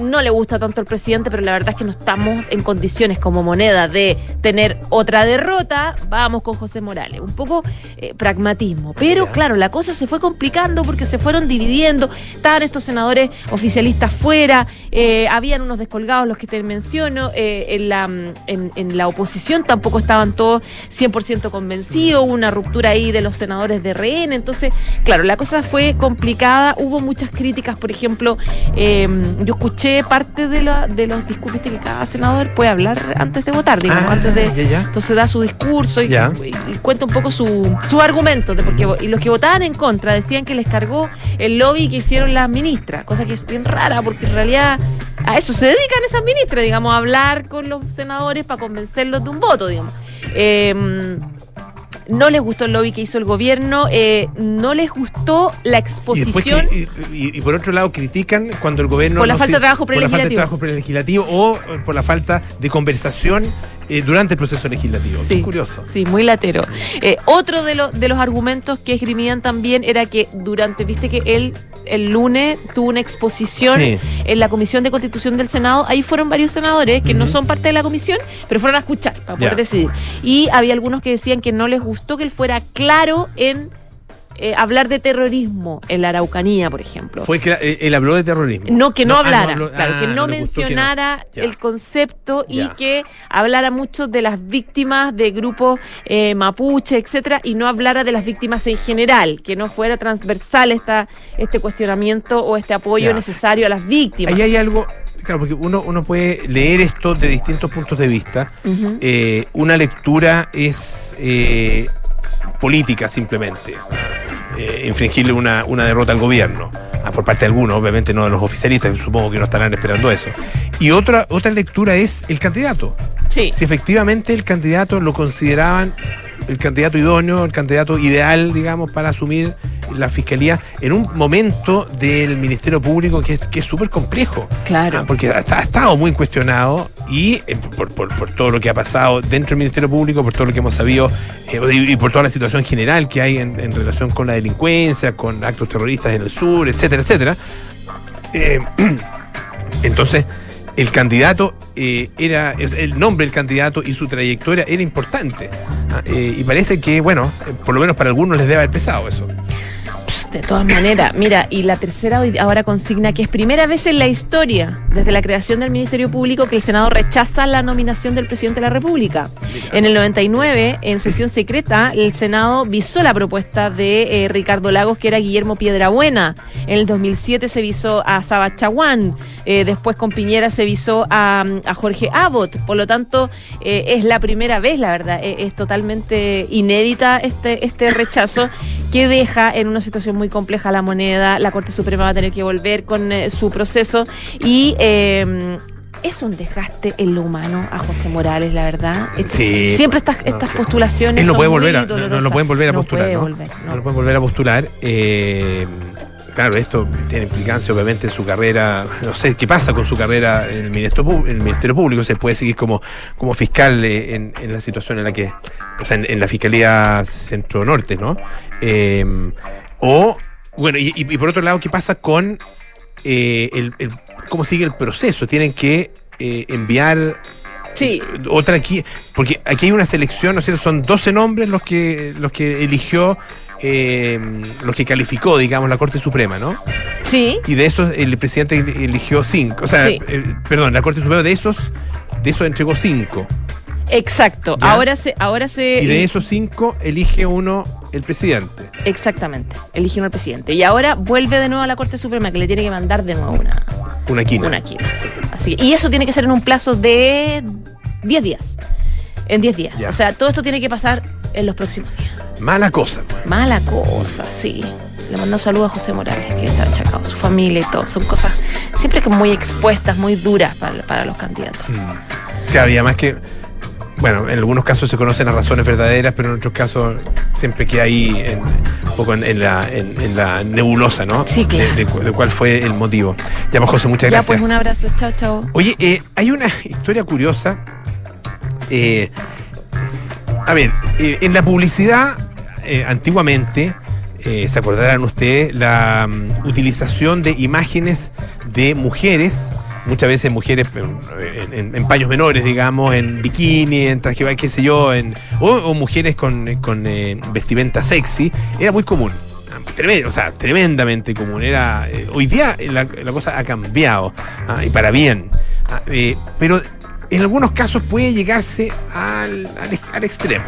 no 0.00 0.20
le 0.22 0.30
gusta 0.30 0.58
tanto 0.58 0.80
al 0.80 0.86
presidente, 0.86 1.30
pero 1.30 1.42
la 1.42 1.52
verdad 1.52 1.70
es 1.70 1.76
que 1.76 1.84
no 1.84 1.90
estamos 1.90 2.44
en 2.50 2.62
condiciones 2.62 3.18
como 3.18 3.42
moneda 3.42 3.88
de 3.88 4.16
tener 4.42 4.80
otra 4.90 5.24
derrota. 5.24 5.96
Vamos 6.08 6.42
con 6.42 6.54
José 6.54 6.80
Morales. 6.80 7.20
Un 7.20 7.32
poco 7.32 7.64
eh, 7.96 8.14
pragmatismo. 8.16 8.94
Pero 8.94 9.32
claro, 9.32 9.56
la 9.56 9.70
cosa 9.70 9.94
se 9.94 10.06
fue 10.06 10.20
complicando 10.20 10.82
porque 10.82 11.04
se 11.04 11.18
fueron 11.18 11.48
dividiendo. 11.48 12.10
Estaban 12.34 12.62
estos 12.62 12.84
senadores 12.84 13.30
oficialistas 13.50 14.12
fuera, 14.12 14.66
eh, 14.90 15.26
habían 15.28 15.62
unos 15.62 15.78
descolgados, 15.78 16.28
los 16.28 16.38
que 16.38 16.46
te 16.46 16.62
menciono. 16.62 17.30
eh, 17.34 17.66
en, 17.70 17.88
la, 17.88 18.04
en, 18.46 18.70
en 18.76 18.96
la 18.96 19.08
oposición 19.08 19.64
tampoco 19.64 19.98
estaban 19.98 20.32
todos 20.32 20.62
100% 20.90 21.50
convencidos. 21.50 22.24
Hubo 22.24 22.32
una 22.34 22.50
ruptura 22.50 22.90
ahí 22.90 23.10
de 23.10 23.22
los 23.22 23.36
senadores 23.36 23.82
de 23.82 23.94
RN. 23.94 24.32
Entonces, 24.32 24.72
claro, 25.04 25.24
la 25.24 25.36
cosa 25.36 25.62
fue 25.62 25.96
complicada. 25.96 26.74
Hubo 26.78 27.00
muchas 27.00 27.30
críticas, 27.30 27.78
por 27.78 27.90
ejemplo, 27.90 28.36
yo 28.76 29.54
escuché 29.54 29.87
parte 30.08 30.48
de, 30.48 30.62
la- 30.62 30.86
de 30.86 31.06
los 31.06 31.26
discursos 31.26 31.60
que 31.60 31.70
cada 31.78 32.04
senador 32.06 32.54
puede 32.54 32.70
hablar 32.70 32.98
antes 33.16 33.44
de 33.44 33.52
votar, 33.52 33.80
digamos, 33.82 34.04
Ah, 34.10 34.12
antes 34.12 34.34
de. 34.34 34.46
ya, 34.54 34.62
ya. 34.70 34.80
Entonces 34.82 35.14
da 35.16 35.26
su 35.26 35.40
discurso 35.42 36.02
y, 36.02 36.08
Ya. 36.08 36.32
y- 36.42 36.48
y 36.72 36.78
cuenta 36.80 37.04
un 37.04 37.12
poco 37.12 37.30
su, 37.30 37.76
su 37.88 38.00
argumento. 38.00 38.54
De 38.54 38.62
porque, 38.62 38.86
y 39.00 39.08
los 39.08 39.20
que 39.20 39.30
votaban 39.30 39.62
en 39.62 39.74
contra 39.74 40.12
decían 40.14 40.44
que 40.44 40.54
les 40.54 40.66
cargó 40.66 41.08
el 41.38 41.58
lobby 41.58 41.88
que 41.88 41.96
hicieron 41.96 42.34
las 42.34 42.48
ministras, 42.48 43.04
cosa 43.04 43.24
que 43.24 43.32
es 43.34 43.44
bien 43.46 43.64
rara 43.64 44.02
porque 44.02 44.26
en 44.26 44.32
realidad 44.34 44.78
a 45.26 45.36
eso 45.36 45.52
se 45.52 45.66
dedican 45.66 46.04
esas 46.06 46.22
ministras, 46.24 46.64
digamos, 46.64 46.92
a 46.92 46.96
hablar 46.98 47.48
con 47.48 47.68
los 47.68 47.82
senadores 47.94 48.44
para 48.44 48.60
convencerlos 48.60 49.22
de 49.24 49.30
un 49.30 49.40
voto, 49.40 49.66
digamos. 49.66 49.92
Eh, 50.34 51.18
no 52.08 52.30
les 52.30 52.40
gustó 52.40 52.64
el 52.64 52.72
lobby 52.72 52.90
que 52.92 53.02
hizo 53.02 53.18
el 53.18 53.24
gobierno, 53.24 53.86
eh, 53.90 54.28
no 54.36 54.74
les 54.74 54.90
gustó 54.90 55.52
la 55.62 55.78
exposición. 55.78 56.66
y, 56.72 56.80
y- 57.16 57.36
y 57.36 57.40
por 57.42 57.54
otro 57.54 57.72
lado 57.72 57.92
critican 57.92 58.50
cuando 58.60 58.82
el 58.82 58.88
gobierno... 58.88 59.20
Por 59.20 59.28
la 59.28 59.34
no 59.34 59.38
falta 59.38 59.52
de 59.56 59.60
trabajo 59.60 59.86
Por 59.86 59.96
la 59.96 60.08
falta 60.08 60.28
de 60.28 60.34
trabajo 60.34 60.58
prelegislativo 60.58 61.24
o 61.28 61.56
eh, 61.56 61.78
por 61.84 61.94
la 61.94 62.02
falta 62.02 62.42
de 62.58 62.70
conversación 62.70 63.44
eh, 63.90 64.02
durante 64.02 64.34
el 64.34 64.38
proceso 64.38 64.68
legislativo. 64.68 65.22
Sí. 65.28 65.40
curioso. 65.42 65.84
Sí, 65.90 66.04
muy 66.06 66.22
latero. 66.22 66.62
Eh, 67.00 67.16
otro 67.26 67.62
de, 67.62 67.74
los 67.74 67.92
de 67.98 68.08
los 68.08 68.18
argumentos 68.18 68.78
que 68.78 68.94
esgrimían 68.94 69.40
también 69.42 69.84
era 69.84 70.06
que 70.06 70.28
durante, 70.32 70.84
viste 70.84 71.08
que 71.08 71.22
él 71.24 71.54
el 71.88 72.10
lunes 72.10 72.58
tuvo 72.74 72.88
una 72.88 73.00
exposición 73.00 73.80
Sí. 73.80 73.98
en 74.24 74.38
la 74.38 74.48
Comisión 74.48 74.84
de 74.84 74.90
Constitución 74.90 75.36
del 75.36 75.48
Senado. 75.48 75.84
Ahí 75.88 76.02
fueron 76.02 76.28
varios 76.28 76.52
senadores 76.52 77.02
que 77.02 77.14
no 77.14 77.26
son 77.26 77.46
parte 77.46 77.64
de 77.68 77.72
la 77.72 77.82
comisión, 77.82 78.18
pero 78.48 78.60
fueron 78.60 78.76
a 78.76 78.80
escuchar 78.80 79.14
para 79.24 79.38
poder 79.38 79.56
decidir. 79.56 79.88
Y 80.22 80.48
había 80.52 80.72
algunos 80.74 81.02
que 81.02 81.10
decían 81.10 81.40
que 81.40 81.52
no 81.52 81.68
les 81.68 81.80
gustó 81.80 82.16
que 82.16 82.24
él 82.24 82.30
fuera 82.30 82.60
claro 82.72 83.28
en 83.36 83.70
eh, 84.38 84.54
hablar 84.56 84.88
de 84.88 84.98
terrorismo 85.00 85.80
en 85.88 86.02
la 86.02 86.10
Araucanía, 86.10 86.70
por 86.70 86.80
ejemplo. 86.80 87.24
Fue 87.24 87.38
que 87.40 87.52
eh, 87.60 87.78
él 87.82 87.94
habló 87.94 88.14
de 88.14 88.24
terrorismo. 88.24 88.66
No, 88.70 88.94
que 88.94 89.04
no, 89.04 89.16
ah, 89.16 89.20
hablara, 89.20 89.52
habló- 89.54 89.70
claro, 89.72 89.94
ah, 89.96 90.00
que 90.00 90.06
no, 90.06 90.26
mencionara 90.28 91.26
el 91.34 91.58
concepto 91.58 92.44
y 92.48 92.58
Ya. 92.58 92.74
que 92.76 93.02
hablara 93.28 93.70
mucho 93.70 94.06
de 94.06 94.22
las 94.22 94.46
víctimas 94.46 95.14
de 95.16 95.30
grupos 95.30 95.80
eh, 96.04 96.34
mapuche, 96.34 96.96
etcétera, 96.98 97.40
y 97.42 97.54
no 97.54 97.66
hablara 97.66 98.04
de 98.04 98.12
las 98.12 98.24
víctimas 98.24 98.66
en 98.66 98.78
general, 98.78 99.42
que 99.42 99.56
no 99.56 99.68
fuera 99.68 99.96
transversal 99.96 100.72
esta, 100.72 101.08
este 101.36 101.60
cuestionamiento 101.60 102.44
o 102.44 102.56
este 102.56 102.74
apoyo 102.74 103.08
Ya. 103.10 103.14
necesario 103.14 103.66
a 103.66 103.68
las 103.68 103.86
víctimas. 103.86 104.34
Ahí 104.34 104.42
hay 104.42 104.56
algo, 104.56 104.86
claro, 105.22 105.40
porque 105.40 105.54
uno, 105.54 105.82
uno 105.86 106.02
puede 106.04 106.46
leer 106.48 106.80
esto 106.80 107.14
de 107.14 107.28
distintos 107.28 107.70
puntos 107.70 107.98
de 107.98 108.06
vista. 108.08 108.52
Eh, 109.00 109.46
una 109.52 109.76
lectura 109.76 110.48
es 110.52 111.14
eh, 111.18 111.88
política 112.60 113.08
simplemente. 113.08 113.74
Eh, 114.56 114.86
infringirle 114.88 115.32
una, 115.32 115.64
una 115.64 115.84
derrota 115.84 116.12
al 116.12 116.18
gobierno. 116.18 116.70
Ah, 117.04 117.12
por 117.12 117.24
parte 117.24 117.40
de 117.40 117.46
algunos, 117.46 117.76
obviamente 117.76 118.12
no 118.12 118.24
de 118.24 118.30
los 118.30 118.42
oficialistas, 118.42 118.96
supongo 118.98 119.30
que 119.30 119.38
no 119.38 119.44
estarán 119.44 119.72
esperando 119.72 120.10
eso. 120.10 120.30
Y 120.80 120.90
otra, 120.90 121.26
otra 121.28 121.50
lectura 121.52 121.94
es 121.94 122.24
el 122.28 122.38
candidato. 122.38 122.96
Sí. 123.28 123.52
Si 123.54 123.64
efectivamente 123.64 124.34
el 124.34 124.42
candidato 124.42 125.00
lo 125.00 125.12
consideraban 125.12 125.94
el 126.48 126.58
candidato 126.58 126.98
idóneo, 126.98 127.44
el 127.44 127.52
candidato 127.52 127.98
ideal, 127.98 128.52
digamos, 128.52 128.90
para 128.90 129.10
asumir 129.10 129.54
la 129.94 130.08
fiscalía 130.08 130.58
en 130.80 130.92
un 130.92 131.08
momento 131.14 131.86
del 131.98 132.36
Ministerio 132.36 132.80
Público 132.80 133.20
que 133.20 133.34
es 133.34 133.48
que 133.48 133.60
es 133.60 133.64
súper 133.66 133.90
complejo. 133.90 134.48
Claro. 134.64 135.00
Ah, 135.00 135.04
porque 135.06 135.28
ha, 135.30 135.44
ha 135.48 135.60
estado 135.60 135.96
muy 135.96 136.12
cuestionado 136.12 136.90
y 137.10 137.42
eh, 137.46 137.56
por, 137.76 137.88
por- 137.90 138.08
por 138.16 138.30
todo 138.32 138.50
lo 138.50 138.60
que 138.60 138.68
ha 138.70 138.74
pasado 138.74 139.20
dentro 139.20 139.50
del 139.50 139.58
Ministerio 139.58 139.88
Público, 139.88 140.22
por 140.22 140.32
todo 140.32 140.46
lo 140.46 140.52
que 140.52 140.58
hemos 140.58 140.74
sabido 140.74 141.10
eh, 141.52 141.60
y, 141.72 141.92
y 141.92 141.96
por 141.96 142.10
toda 142.12 142.24
la 142.24 142.30
situación 142.30 142.64
general 142.64 143.08
que 143.08 143.20
hay 143.22 143.38
en, 143.38 143.58
en 143.60 143.72
relación 143.72 144.10
con 144.10 144.26
la 144.26 144.34
delincuencia, 144.34 145.16
con 145.16 145.42
actos 145.44 145.68
terroristas 145.68 146.12
en 146.14 146.22
el 146.22 146.30
sur, 146.30 146.68
etcétera, 146.68 147.02
etcétera. 147.02 147.36
Eh, 148.34 148.58
entonces, 149.82 150.24
el 150.76 150.90
candidato 150.90 151.54
eh, 151.74 152.08
era, 152.18 152.52
el 152.52 152.98
nombre 152.98 153.26
del 153.26 153.34
candidato 153.34 153.82
y 153.84 153.94
su 153.94 154.06
trayectoria 154.06 154.64
era 154.68 154.82
importante. 154.82 155.50
Ah, 155.90 156.02
eh, 156.04 156.34
y 156.38 156.44
parece 156.44 156.80
que, 156.80 157.00
bueno, 157.00 157.30
por 157.64 157.74
lo 157.74 157.80
menos 157.80 157.96
para 157.96 158.10
algunos 158.10 158.36
les 158.36 158.46
debe 158.46 158.58
haber 158.58 158.70
pesado 158.70 159.08
eso. 159.08 159.26
De 160.32 160.40
todas 160.40 160.66
maneras, 160.66 161.12
mira, 161.14 161.46
y 161.48 161.62
la 161.62 161.76
tercera 161.76 162.20
hoy- 162.20 162.36
ahora 162.36 162.62
consigna 162.62 163.14
que 163.14 163.22
es 163.22 163.28
primera 163.28 163.66
vez 163.66 163.86
en 163.86 163.98
la 163.98 164.08
historia, 164.08 164.78
desde 164.94 165.10
la 165.10 165.22
creación 165.22 165.60
del 165.60 165.70
Ministerio 165.70 166.10
Público, 166.10 166.46
que 166.48 166.56
el 166.56 166.62
Senado 166.62 166.90
rechaza 166.90 167.46
la 167.46 167.62
nominación 167.62 168.14
del 168.14 168.26
presidente 168.26 168.60
de 168.60 168.66
la 168.66 168.70
República. 168.70 169.30
En 169.72 169.86
el 169.86 169.94
99, 169.94 170.78
en 170.82 171.00
sesión 171.00 171.30
secreta, 171.30 171.92
el 171.94 172.12
Senado 172.12 172.66
visó 172.66 173.02
la 173.02 173.14
propuesta 173.14 173.70
de 173.70 174.24
eh, 174.24 174.28
Ricardo 174.28 174.70
Lagos, 174.70 174.98
que 174.98 175.08
era 175.08 175.16
Guillermo 175.18 175.56
Piedrabuena. 175.56 176.34
En 176.66 176.78
el 176.78 176.84
2007 176.84 177.48
se 177.48 177.62
visó 177.62 178.02
a 178.06 178.22
Saba 178.22 178.54
Chaguán. 178.54 179.16
Eh, 179.46 179.64
después 179.64 179.96
con 179.96 180.10
Piñera 180.10 180.50
se 180.50 180.66
visó 180.66 181.06
a, 181.08 181.42
a 181.64 181.72
Jorge 181.74 182.10
Abbott. 182.12 182.58
Por 182.66 182.76
lo 182.76 182.86
tanto, 182.86 183.30
eh, 183.62 183.84
es 183.88 184.04
la 184.04 184.20
primera 184.20 184.60
vez, 184.60 184.78
la 184.78 184.90
verdad. 184.90 185.20
es 185.22 185.54
totalmente 185.56 186.46
inédita 186.50 187.16
este, 187.16 187.64
este 187.64 187.90
rechazo 187.92 188.50
que 188.92 189.08
deja 189.08 189.54
en 189.54 189.68
una 189.68 189.80
situación 189.80 190.16
muy 190.16 190.28
compleja 190.28 190.70
la 190.72 190.82
moneda. 190.82 191.38
La 191.38 191.50
Corte 191.50 191.72
Suprema 191.72 192.04
va 192.04 192.10
a 192.10 192.14
tener 192.14 192.32
que 192.32 192.42
volver 192.42 192.84
con 192.84 193.12
eh, 193.12 193.30
su 193.30 193.50
proceso 193.50 194.04
y. 194.40 194.74
eh, 194.78 195.58
es 196.04 196.22
un 196.22 196.36
desgaste 196.36 196.94
en 196.96 197.16
lo 197.16 197.22
humano 197.22 197.66
a 197.72 197.78
José 197.80 198.08
Morales, 198.08 198.54
la 198.54 198.62
verdad. 198.64 199.08
Sí. 199.26 199.74
Siempre 199.76 199.98
estas, 199.98 200.18
No, 200.18 200.26
estas 200.26 200.50
sí. 200.50 200.56
postulaciones. 200.58 201.20
Él 201.20 201.26
no 201.26 201.34
puede 201.34 201.48
volver 201.48 201.76
a, 201.76 201.86
no, 201.86 201.96
no 202.08 202.20
lo 202.20 202.30
pueden 202.30 202.46
volver 202.46 202.68
a 202.68 202.72
No 202.72 202.78
postular, 202.82 203.06
puede 203.06 203.14
¿no? 203.14 203.20
volver, 203.22 203.48
No 203.64 203.70
no. 203.70 203.76
lo 203.78 203.82
pueden 203.82 203.96
volver 203.96 204.14
a 204.16 204.20
postular. 204.20 204.64
eh, 204.80 205.66
claro, 206.38 206.56
esto 206.56 206.86
tiene 207.08 207.24
implicancia 207.24 207.74
obviamente 207.74 208.06
en 208.06 208.12
su 208.12 208.24
carrera, 208.24 208.86
no 209.02 209.12
sé 209.12 209.34
qué 209.34 209.48
pasa 209.48 209.72
con 209.72 209.84
su 209.84 209.96
carrera 209.96 210.48
en 210.48 210.66
el 210.66 210.70
Ministerio, 210.70 211.26
en 211.26 211.32
el 211.38 211.40
ministerio 211.42 211.74
Público, 211.74 212.04
se 212.04 212.14
puede 212.14 212.36
seguir 212.36 212.54
como, 212.54 212.80
como 213.16 213.34
fiscal 213.34 213.84
eh, 213.84 214.14
en, 214.14 214.32
en 214.40 214.52
la 214.52 214.60
situación 214.60 214.98
en 214.98 215.04
la 215.04 215.12
que, 215.12 215.32
o 215.80 215.84
sea, 215.84 215.96
en, 215.96 216.06
en 216.08 216.20
la 216.20 216.28
Fiscalía 216.28 217.02
Centro 217.04 217.64
Norte, 217.64 217.96
¿no? 217.96 218.16
Eh, 218.60 219.04
o, 219.80 220.16
bueno, 220.56 220.78
y, 220.78 220.92
y 220.94 221.18
por 221.18 221.30
otro 221.30 221.42
lado, 221.42 221.58
¿qué 221.58 221.70
pasa 221.70 221.96
con 221.96 222.38
eh, 223.02 223.50
el, 223.52 223.74
el- 223.80 223.90
cómo 224.28 224.44
sigue 224.44 224.64
el 224.64 224.74
proceso? 224.74 225.26
Tienen 225.26 225.52
que 225.52 225.90
eh, 226.20 226.44
enviar 226.48 227.20
Sí, 227.74 228.00
otra 228.28 228.56
aquí, 228.56 228.84
porque 229.14 229.40
aquí 229.44 229.66
hay 229.66 229.72
una 229.72 229.86
selección, 229.86 230.34
¿no 230.34 230.38
es 230.40 230.46
cierto? 230.46 230.62
Son 230.62 230.82
12 230.82 231.12
nombres 231.12 231.48
los 231.48 231.62
que, 231.62 232.12
los 232.18 232.32
que 232.32 232.64
eligió, 232.64 233.16
eh, 233.60 234.18
los 234.64 234.74
que 234.76 234.84
calificó, 234.84 235.38
digamos, 235.38 235.68
la 235.68 235.76
Corte 235.78 235.98
Suprema, 235.98 236.38
¿no? 236.38 236.54
sí. 237.04 237.38
Y 237.46 237.54
de 237.54 237.64
esos 237.66 237.96
el 237.96 238.16
presidente 238.18 238.58
eligió 238.58 239.24
5, 239.24 239.64
o 239.64 239.66
sea, 239.66 239.86
Sí. 239.86 239.98
eh, 240.08 240.22
perdón, 240.48 240.72
la 240.74 240.82
Corte 240.82 241.00
Suprema 241.00 241.22
de 241.22 241.32
esos, 241.32 241.56
de 242.22 242.30
esos 242.30 242.46
entregó 242.46 242.74
5. 242.76 243.26
Exacto. 243.90 244.58
Ya. 244.60 244.72
Ahora 244.72 244.96
se, 244.96 245.14
ahora 245.18 245.48
se. 245.48 245.80
Y 245.82 245.86
de 245.86 246.04
esos 246.04 246.26
5 246.26 246.76
elige 246.82 247.24
uno 247.24 247.64
el 247.92 248.02
presidente. 248.02 248.64
Exactamente. 248.84 249.56
Eligieron 249.72 250.04
al 250.04 250.10
presidente. 250.10 250.52
Y 250.52 250.62
ahora 250.62 250.94
vuelve 250.94 251.38
de 251.38 251.48
nuevo 251.48 251.62
a 251.62 251.66
la 251.66 251.74
Corte 251.76 251.96
Suprema 251.96 252.30
que 252.30 252.38
le 252.38 252.46
tiene 252.46 252.62
que 252.62 252.70
mandar 252.70 253.02
de 253.04 253.14
nuevo 253.14 253.32
una, 253.32 253.64
Una 254.08 254.24
quina. 254.24 254.46
una 254.48 254.60
quina. 254.60 254.84
sí. 255.00 255.08
Así 255.32 255.56
y 255.58 255.72
eso 255.72 255.88
tiene 255.88 256.04
que 256.04 256.12
ser 256.12 256.24
en 256.24 256.32
un 256.32 256.42
plazo 256.42 256.74
de 256.76 257.42
10 258.02 258.22
días. 258.22 258.58
En 259.26 259.40
10 259.40 259.56
días. 259.56 259.78
Ya. 259.78 259.88
O 259.88 259.92
sea, 259.92 260.12
todo 260.12 260.28
esto 260.28 260.42
tiene 260.42 260.60
que 260.60 260.68
pasar 260.68 261.02
en 261.34 261.46
los 261.46 261.54
próximos 261.54 261.90
días. 261.96 262.10
Mala 262.40 262.70
cosa. 262.70 263.02
pues. 263.08 263.26
Mala 263.26 263.60
cosa, 263.60 264.24
sí. 264.28 264.62
Le 265.10 265.16
mando 265.16 265.38
saludos 265.38 265.70
a 265.72 265.74
José 265.74 265.92
Morales, 265.92 266.34
que 266.34 266.44
está 266.46 266.64
achacado, 266.64 267.04
su 267.04 267.16
familia 267.16 267.60
y 267.66 267.70
todo. 267.72 267.86
Son 267.86 268.04
cosas 268.04 268.32
siempre 268.76 269.00
que 269.00 269.08
muy 269.08 269.30
expuestas, 269.30 269.96
muy 269.96 270.16
duras 270.16 270.54
para, 270.56 270.82
para 270.82 271.04
los 271.04 271.16
candidatos. 271.16 271.66
Mm. 271.68 272.52
Claro, 272.52 272.68
y 272.70 272.74
además 272.74 272.96
que, 272.96 273.16
bueno, 273.96 274.28
en 274.28 274.38
algunos 274.38 274.64
casos 274.64 274.88
se 274.90 274.96
conocen 274.98 275.26
las 275.26 275.34
razones 275.34 275.64
verdaderas, 275.66 276.12
pero 276.14 276.28
en 276.30 276.36
otros 276.36 276.52
casos 276.52 277.00
siempre 277.34 277.66
queda 277.66 277.84
ahí 277.84 278.12
en- 278.16 278.40
un 278.40 278.96
poco 279.04 279.14
en, 279.14 279.24
en 279.24 279.38
la, 279.40 279.66
en, 279.70 280.16
la 280.16 280.42
nebulosa, 280.44 281.06
¿no? 281.06 281.24
Sí, 281.26 281.46
claro. 281.46 281.70
De, 281.70 281.84
de 281.84 281.86
cu- 281.86 282.00
de 282.00 282.12
cuál 282.12 282.30
fue 282.30 282.58
el 282.58 282.74
motivo. 282.74 283.14
Ya, 283.52 283.60
pues, 283.60 283.70
José, 283.70 283.88
muchas 283.88 284.10
Ya, 284.10 284.18
gracias. 284.18 284.38
pues 284.38 284.42
un 284.44 284.52
abrazo. 284.52 284.88
Chao, 284.98 285.10
chao. 285.12 285.46
Oye, 285.54 285.74
eh, 285.78 286.02
hay 286.16 286.30
una 286.30 286.46
historia 286.64 287.02
curiosa. 287.04 287.58
eh, 288.70 289.10
a 290.48 290.54
ver, 290.54 290.70
eh, 290.98 291.18
en 291.20 291.34
la 291.34 291.42
publicidad, 291.42 292.16
eh, 292.64 292.82
antiguamente, 292.88 293.74
eh, 294.20 294.46
se 294.48 294.58
acordarán 294.58 295.04
ustedes, 295.04 295.54
la 295.54 296.06
mm, 296.08 296.46
utilización 296.46 297.20
de 297.20 297.32
imágenes 297.32 298.12
de 298.54 298.74
mujeres, 298.74 299.50
muchas 299.84 300.08
veces 300.08 300.32
mujeres 300.32 300.68
en, 301.52 301.86
paños 301.86 302.08
menores, 302.08 302.44
digamos, 302.44 302.94
en 302.94 303.20
bikini, 303.20 303.88
en 303.88 304.00
traje, 304.00 304.36
qué 304.36 304.48
sé 304.48 304.62
yo, 304.62 304.94
en, 304.94 305.14
o, 305.38 305.74
mujeres 305.74 306.16
con, 306.16 306.46
vestimenta 307.34 307.82
sexy, 307.82 308.32
era 308.58 308.72
muy 308.72 308.84
común. 308.84 309.12
O 310.06 310.10
sea, 310.10 310.32
tremendamente 310.32 311.12
común. 311.12 311.42
Era, 311.42 311.86
hoy 312.14 312.26
día 312.26 312.56
la, 312.70 312.84
la 312.84 313.12
cosa 313.12 313.38
ha 313.38 313.44
cambiado 313.44 314.14
ah, 314.48 314.64
y 314.64 314.70
para 314.70 314.90
bien. 314.90 315.30
Ah, 315.70 315.82
pero 316.38 316.60
en 317.10 317.20
algunos 317.20 317.52
casos 317.52 317.82
puede 317.82 318.12
llegarse 318.12 318.72
al, 318.94 319.48
al 319.60 319.72
ex- 319.72 319.94
al 319.94 320.04
extremo. 320.04 320.46